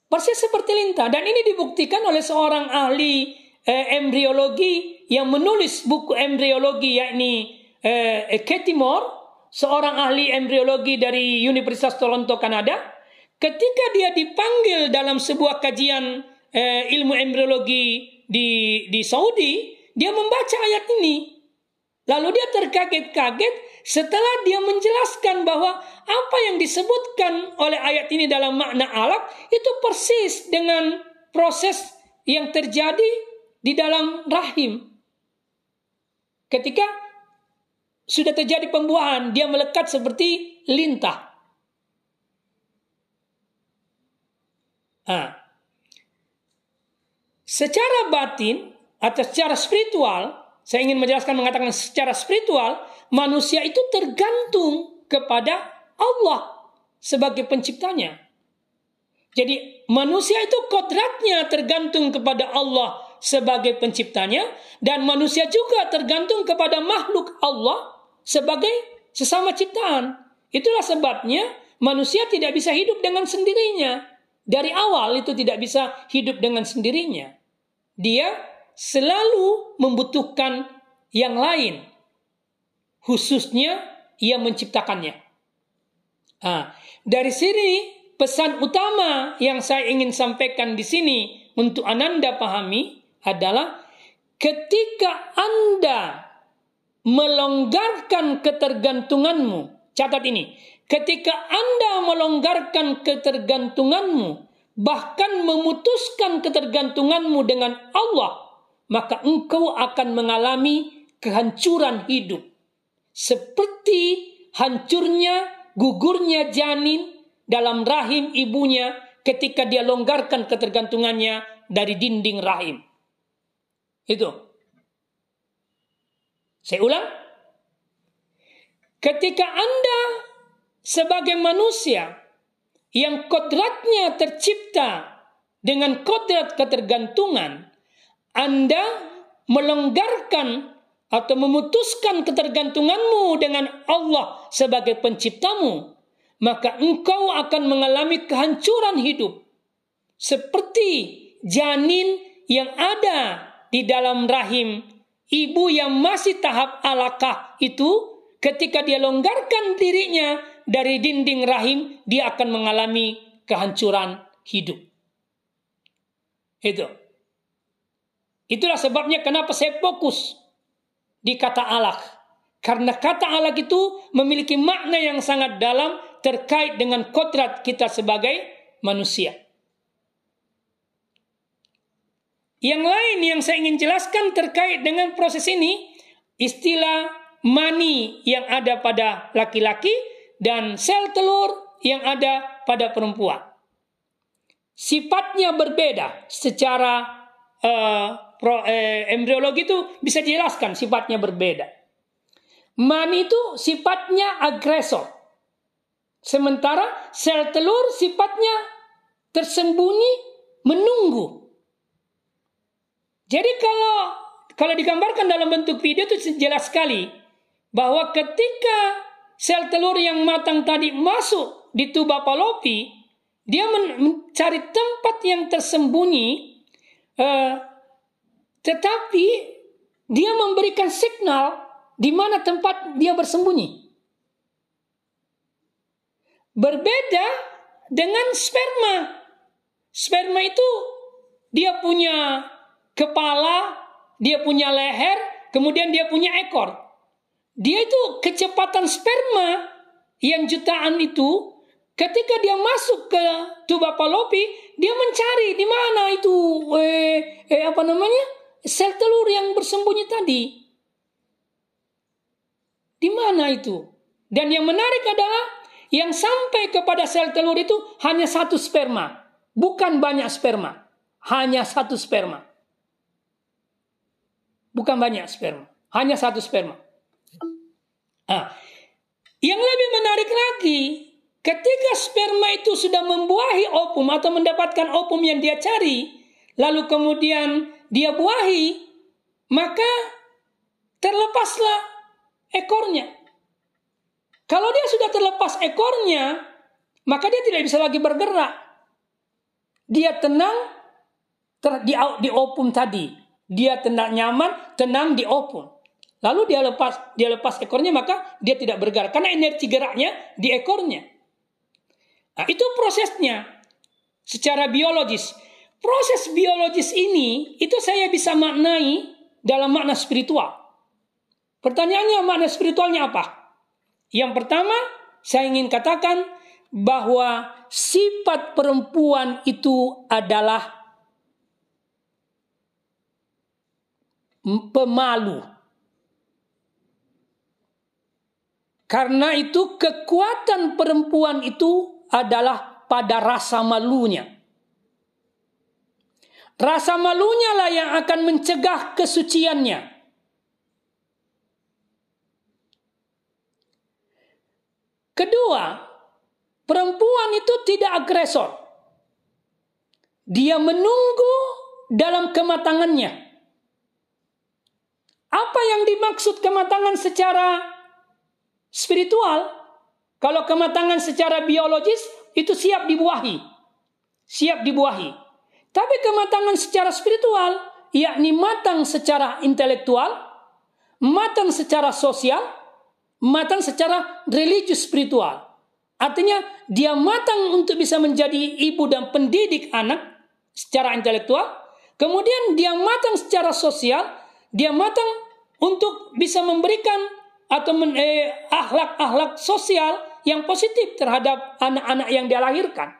[0.08, 1.12] Persis seperti lintah.
[1.12, 8.72] Dan ini dibuktikan oleh seorang ahli eh, embriologi yang menulis buku embriologi yakni eh, Katie
[8.72, 9.04] Moore,
[9.52, 12.96] seorang ahli embriologi dari Universitas Toronto, Kanada.
[13.38, 18.48] Ketika dia dipanggil dalam sebuah kajian eh, ilmu embriologi di,
[18.90, 21.38] di Saudi, dia membaca ayat ini.
[22.08, 23.54] Lalu dia terkaget-kaget
[23.84, 25.76] setelah dia menjelaskan bahwa
[26.08, 31.04] apa yang disebutkan oleh ayat ini dalam makna alak itu persis dengan
[31.36, 31.92] proses
[32.24, 33.27] yang terjadi
[33.58, 34.86] di dalam rahim.
[36.48, 36.86] Ketika
[38.08, 41.28] sudah terjadi pembuahan, dia melekat seperti lintah.
[45.08, 45.32] Nah,
[47.44, 55.64] secara batin atau secara spiritual, saya ingin menjelaskan mengatakan secara spiritual, manusia itu tergantung kepada
[55.96, 56.68] Allah
[57.00, 58.20] sebagai penciptanya.
[59.32, 64.46] Jadi manusia itu kodratnya tergantung kepada Allah sebagai penciptanya
[64.78, 68.70] dan manusia juga tergantung kepada makhluk Allah sebagai
[69.14, 70.14] sesama ciptaan.
[70.54, 71.44] Itulah sebabnya
[71.82, 74.06] manusia tidak bisa hidup dengan sendirinya.
[74.48, 77.36] Dari awal itu tidak bisa hidup dengan sendirinya.
[77.98, 78.32] Dia
[78.72, 80.64] selalu membutuhkan
[81.12, 81.84] yang lain.
[83.04, 83.84] Khususnya
[84.16, 85.14] ia menciptakannya.
[86.38, 86.70] Nah,
[87.02, 87.70] dari sini
[88.18, 91.18] pesan utama yang saya ingin sampaikan di sini
[91.58, 92.97] untuk Ananda pahami
[93.28, 93.84] adalah
[94.40, 96.24] ketika Anda
[97.04, 100.56] melonggarkan ketergantunganmu, catat ini,
[100.88, 104.28] ketika Anda melonggarkan ketergantunganmu,
[104.78, 108.48] bahkan memutuskan ketergantunganmu dengan Allah,
[108.88, 112.40] maka engkau akan mengalami kehancuran hidup.
[113.12, 117.10] Seperti hancurnya gugurnya janin
[117.44, 118.94] dalam rahim ibunya
[119.26, 122.87] ketika dia longgarkan ketergantungannya dari dinding rahim.
[124.08, 124.32] Itu.
[126.64, 127.06] Saya ulang.
[128.98, 130.00] Ketika Anda
[130.82, 132.18] sebagai manusia
[132.90, 135.22] yang kodratnya tercipta
[135.62, 137.68] dengan kodrat ketergantungan,
[138.32, 138.84] Anda
[139.46, 140.76] melonggarkan
[141.08, 145.96] atau memutuskan ketergantunganmu dengan Allah sebagai penciptamu,
[146.42, 149.40] maka engkau akan mengalami kehancuran hidup.
[150.20, 150.90] Seperti
[151.46, 152.18] janin
[152.50, 154.84] yang ada di dalam rahim
[155.28, 162.48] ibu yang masih tahap alakah itu ketika dia longgarkan dirinya dari dinding rahim dia akan
[162.52, 163.16] mengalami
[163.48, 164.78] kehancuran hidup.
[166.60, 166.86] Itu.
[168.48, 170.36] Itulah sebabnya kenapa saya fokus
[171.20, 172.00] di kata alak.
[172.58, 178.34] Karena kata alak itu memiliki makna yang sangat dalam terkait dengan kodrat kita sebagai
[178.82, 179.36] manusia.
[182.58, 185.94] Yang lain yang saya ingin jelaskan terkait dengan proses ini,
[186.42, 187.06] istilah
[187.46, 189.94] mani yang ada pada laki-laki
[190.42, 193.38] dan sel telur yang ada pada perempuan.
[194.74, 197.02] Sifatnya berbeda secara
[197.62, 201.66] uh, uh, embriologi itu bisa dijelaskan sifatnya berbeda.
[202.78, 205.06] Mani itu sifatnya agresor.
[206.18, 208.54] Sementara sel telur sifatnya
[209.30, 210.12] tersembunyi
[210.66, 211.47] menunggu
[213.28, 213.96] jadi kalau
[214.58, 217.06] kalau digambarkan dalam bentuk video itu jelas sekali
[217.70, 218.78] bahwa ketika
[219.38, 222.90] sel telur yang matang tadi masuk di tuba palopi,
[223.46, 226.58] dia mencari tempat yang tersembunyi,
[227.20, 227.54] uh,
[228.66, 229.26] tetapi
[230.10, 231.54] dia memberikan signal
[231.94, 233.86] di mana tempat dia bersembunyi.
[236.58, 237.26] Berbeda
[237.94, 239.22] dengan sperma.
[239.94, 240.68] Sperma itu
[241.54, 242.42] dia punya
[242.98, 243.78] kepala,
[244.18, 245.18] dia punya leher,
[245.54, 246.74] kemudian dia punya ekor.
[247.54, 249.70] Dia itu kecepatan sperma
[250.18, 251.54] yang jutaan itu
[251.94, 253.26] ketika dia masuk ke
[253.70, 254.42] tuba palopi,
[254.74, 256.34] dia mencari di mana itu
[256.74, 258.34] eh, eh apa namanya?
[258.66, 260.42] sel telur yang bersembunyi tadi.
[262.98, 263.86] Di mana itu?
[264.26, 265.44] Dan yang menarik adalah
[265.94, 270.90] yang sampai kepada sel telur itu hanya satu sperma, bukan banyak sperma,
[271.30, 272.47] hanya satu sperma.
[274.78, 275.66] Bukan banyak sperma.
[275.90, 276.78] Hanya satu sperma.
[278.30, 278.46] Nah,
[279.42, 280.80] yang lebih menarik lagi,
[281.42, 286.22] ketika sperma itu sudah membuahi opum atau mendapatkan opum yang dia cari,
[286.54, 288.78] lalu kemudian dia buahi,
[289.50, 289.90] maka
[291.02, 291.80] terlepaslah
[292.54, 293.10] ekornya.
[294.46, 296.40] Kalau dia sudah terlepas ekornya,
[297.08, 298.52] maka dia tidak bisa lagi bergerak.
[299.88, 300.56] Dia tenang
[301.64, 303.27] ter, di, di opum tadi.
[303.48, 305.72] Dia tenang nyaman, tenang di open.
[306.20, 311.06] Lalu dia lepas dia lepas ekornya maka dia tidak bergerak karena energi geraknya di ekornya.
[312.38, 313.46] Nah, itu prosesnya
[314.26, 315.34] secara biologis.
[315.78, 319.14] Proses biologis ini itu saya bisa maknai
[319.46, 320.58] dalam makna spiritual.
[321.62, 323.54] Pertanyaannya makna spiritualnya apa?
[324.10, 324.74] Yang pertama,
[325.22, 326.26] saya ingin katakan
[326.74, 330.77] bahwa sifat perempuan itu adalah
[334.72, 335.44] pemalu.
[338.88, 344.24] Karena itu kekuatan perempuan itu adalah pada rasa malunya.
[346.58, 349.78] Rasa malunya lah yang akan mencegah kesuciannya.
[355.12, 355.64] Kedua,
[356.64, 358.56] perempuan itu tidak agresor.
[360.24, 361.36] Dia menunggu
[361.92, 363.27] dalam kematangannya.
[365.28, 367.60] Apa yang dimaksud kematangan secara
[368.72, 369.48] spiritual?
[370.18, 372.00] Kalau kematangan secara biologis
[372.34, 373.38] itu siap dibuahi.
[374.24, 375.10] Siap dibuahi.
[375.70, 377.60] Tapi kematangan secara spiritual
[377.94, 380.10] yakni matang secara intelektual,
[381.00, 382.40] matang secara sosial,
[383.22, 385.44] matang secara religius spiritual.
[385.98, 389.98] Artinya dia matang untuk bisa menjadi ibu dan pendidik anak
[390.54, 391.46] secara intelektual,
[391.98, 394.06] kemudian dia matang secara sosial,
[394.54, 395.10] dia matang
[395.58, 397.18] untuk bisa memberikan
[397.48, 399.98] atau men, eh, akhlak-akhlak sosial
[400.28, 402.92] yang positif terhadap anak-anak yang dia lahirkan.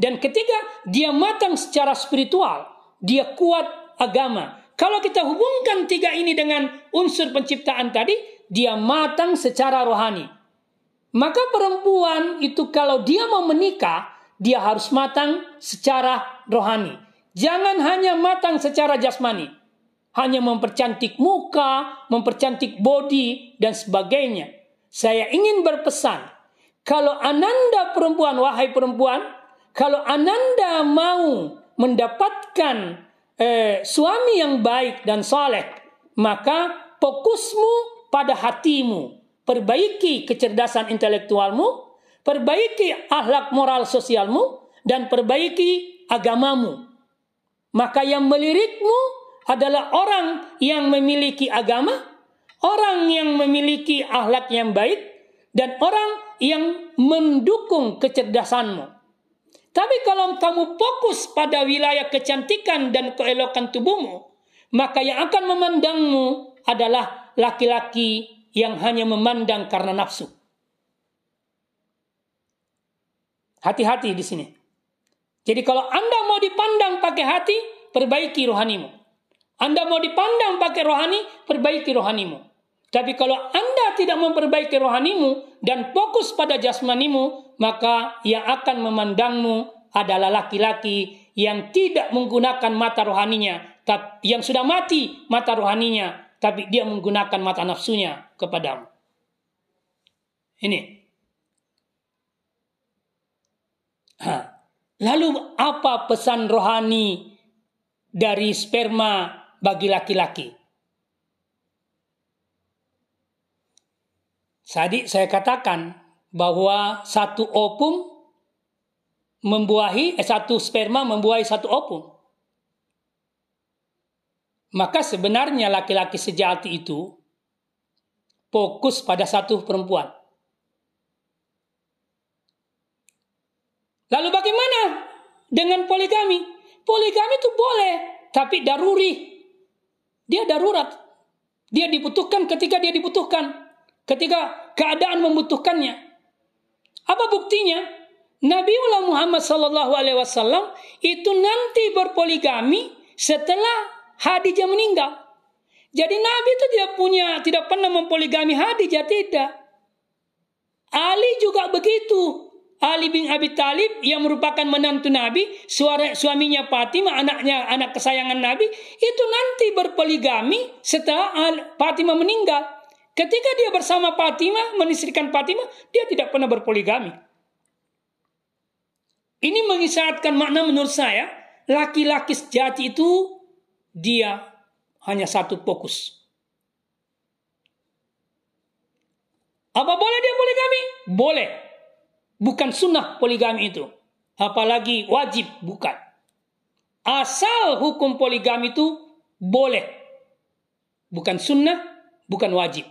[0.00, 2.64] Dan ketiga, dia matang secara spiritual,
[3.04, 3.68] dia kuat
[4.00, 4.56] agama.
[4.80, 8.16] Kalau kita hubungkan tiga ini dengan unsur penciptaan tadi,
[8.48, 10.24] dia matang secara rohani.
[11.12, 14.08] Maka perempuan itu kalau dia mau menikah,
[14.40, 16.96] dia harus matang secara rohani.
[17.36, 19.59] Jangan hanya matang secara jasmani.
[20.10, 24.50] Hanya mempercantik muka, mempercantik body, dan sebagainya.
[24.90, 26.18] Saya ingin berpesan,
[26.82, 29.22] kalau ananda perempuan, wahai perempuan,
[29.70, 33.06] kalau ananda mau mendapatkan
[33.38, 35.62] eh, suami yang baik dan saleh,
[36.18, 37.72] maka fokusmu
[38.10, 39.20] pada hatimu
[39.50, 46.86] perbaiki kecerdasan intelektualmu, perbaiki akhlak moral sosialmu, dan perbaiki agamamu.
[47.74, 48.98] Maka yang melirikmu
[49.48, 51.92] adalah orang yang memiliki agama,
[52.60, 55.00] orang yang memiliki akhlak yang baik,
[55.56, 56.10] dan orang
[56.40, 56.64] yang
[56.96, 58.86] mendukung kecerdasanmu.
[59.70, 64.28] Tapi kalau kamu fokus pada wilayah kecantikan dan keelokan tubuhmu,
[64.74, 66.26] maka yang akan memandangmu
[66.66, 70.26] adalah laki-laki yang hanya memandang karena nafsu.
[73.62, 74.46] Hati-hati di sini.
[75.44, 77.56] Jadi kalau Anda mau dipandang pakai hati,
[77.92, 78.99] perbaiki rohanimu.
[79.60, 82.40] Anda mau dipandang pakai rohani, perbaiki rohanimu.
[82.90, 90.32] Tapi kalau Anda tidak memperbaiki rohanimu dan fokus pada jasmanimu, maka yang akan memandangmu adalah
[90.32, 93.84] laki-laki yang tidak menggunakan mata rohaninya,
[94.26, 98.88] yang sudah mati mata rohaninya, tapi dia menggunakan mata nafsunya kepadamu.
[100.60, 100.80] Ini.
[105.00, 107.32] Lalu apa pesan rohani
[108.12, 110.48] dari sperma bagi laki-laki?
[114.70, 115.98] Tadi saya katakan
[116.30, 118.06] bahwa satu opum
[119.42, 122.06] membuahi eh, satu sperma membuahi satu opum.
[124.70, 127.10] Maka sebenarnya laki-laki sejati itu
[128.54, 130.06] fokus pada satu perempuan.
[134.10, 134.80] Lalu bagaimana
[135.50, 136.38] dengan poligami?
[136.86, 137.94] Poligami itu boleh,
[138.34, 139.29] tapi daruri.
[140.30, 140.94] Dia darurat.
[141.74, 143.50] Dia dibutuhkan ketika dia dibutuhkan.
[144.06, 145.94] Ketika keadaan membutuhkannya.
[147.10, 147.82] Apa buktinya?
[148.40, 148.72] Nabi
[149.04, 150.72] Muhammad SAW
[151.04, 153.90] itu nanti berpoligami setelah
[154.22, 155.12] Hadijah meninggal.
[155.90, 159.50] Jadi Nabi itu tidak punya, tidak pernah mempoligami Hadijah, tidak.
[160.94, 162.49] Ali juga begitu.
[162.80, 168.64] Ali bin Abi Talib yang merupakan menantu Nabi, suara suaminya Fatimah, anaknya anak kesayangan Nabi,
[168.96, 171.36] itu nanti berpoligami setelah
[171.76, 172.64] Fatimah meninggal.
[173.12, 177.12] Ketika dia bersama Fatimah, menisrikan Fatimah, dia tidak pernah berpoligami.
[179.44, 181.28] Ini mengisyaratkan makna menurut saya,
[181.68, 183.40] laki-laki sejati itu
[183.92, 184.40] dia
[185.04, 186.16] hanya satu fokus.
[189.76, 190.80] Apa boleh dia poligami?
[191.12, 191.69] Boleh.
[192.40, 193.84] Bukan sunnah poligami itu.
[194.40, 195.92] Apalagi wajib, bukan.
[197.04, 198.96] Asal hukum poligami itu
[199.36, 199.84] boleh.
[201.12, 201.84] Bukan sunnah,
[202.24, 202.88] bukan wajib.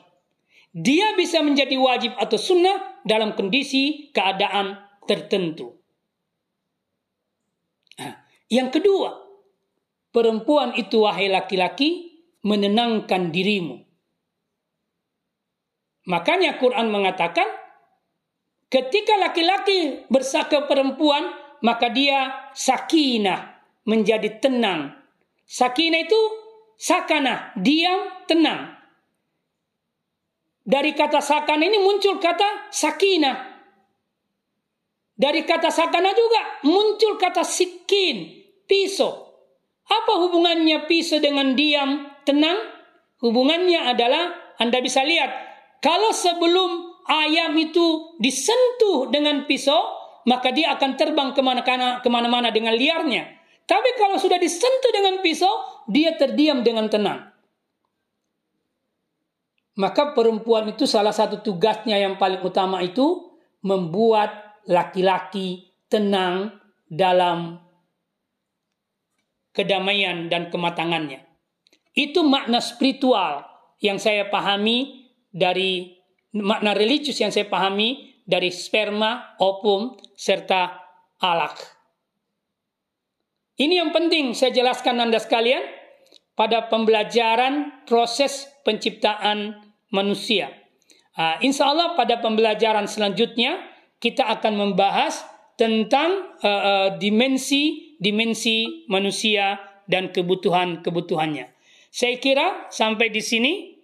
[0.70, 4.78] Dia bisa menjadi wajib atau sunnah dalam kondisi keadaan
[5.10, 5.74] tertentu.
[8.54, 9.18] Yang kedua,
[10.14, 13.82] perempuan itu wahai laki-laki menenangkan dirimu.
[16.10, 17.46] Makanya Quran mengatakan
[18.70, 24.96] ketika laki-laki bersaka perempuan maka dia sakinah menjadi tenang.
[25.50, 26.22] Sakinah itu
[26.78, 28.78] sakana, diam, tenang.
[30.62, 33.38] Dari kata sakana ini muncul kata sakinah.
[35.20, 39.28] Dari kata sakana juga muncul kata sikin, pisau.
[39.90, 42.56] Apa hubungannya pisau dengan diam, tenang?
[43.20, 45.28] Hubungannya adalah Anda bisa lihat,
[45.84, 49.82] kalau sebelum ayam itu disentuh dengan pisau,
[50.30, 53.26] maka dia akan terbang ke mana-mana ke mana-mana dengan liarnya.
[53.66, 55.52] Tapi kalau sudah disentuh dengan pisau,
[55.90, 57.34] dia terdiam dengan tenang.
[59.80, 63.32] Maka perempuan itu salah satu tugasnya yang paling utama itu
[63.64, 66.60] membuat laki-laki tenang
[66.90, 67.62] dalam
[69.56, 71.24] kedamaian dan kematangannya.
[71.94, 73.46] Itu makna spiritual
[73.80, 75.99] yang saya pahami dari
[76.36, 80.78] makna religius yang saya pahami dari sperma, opum, serta
[81.18, 81.58] alak.
[83.60, 85.66] Ini yang penting saya jelaskan Anda sekalian
[86.38, 89.60] pada pembelajaran proses penciptaan
[89.92, 90.54] manusia.
[91.20, 93.60] Uh, insya Allah pada pembelajaran selanjutnya
[94.00, 95.20] kita akan membahas
[95.60, 99.60] tentang uh, uh, dimensi dimensi manusia
[99.92, 101.52] dan kebutuhan-kebutuhannya.
[101.92, 103.54] Saya kira sampai di sini.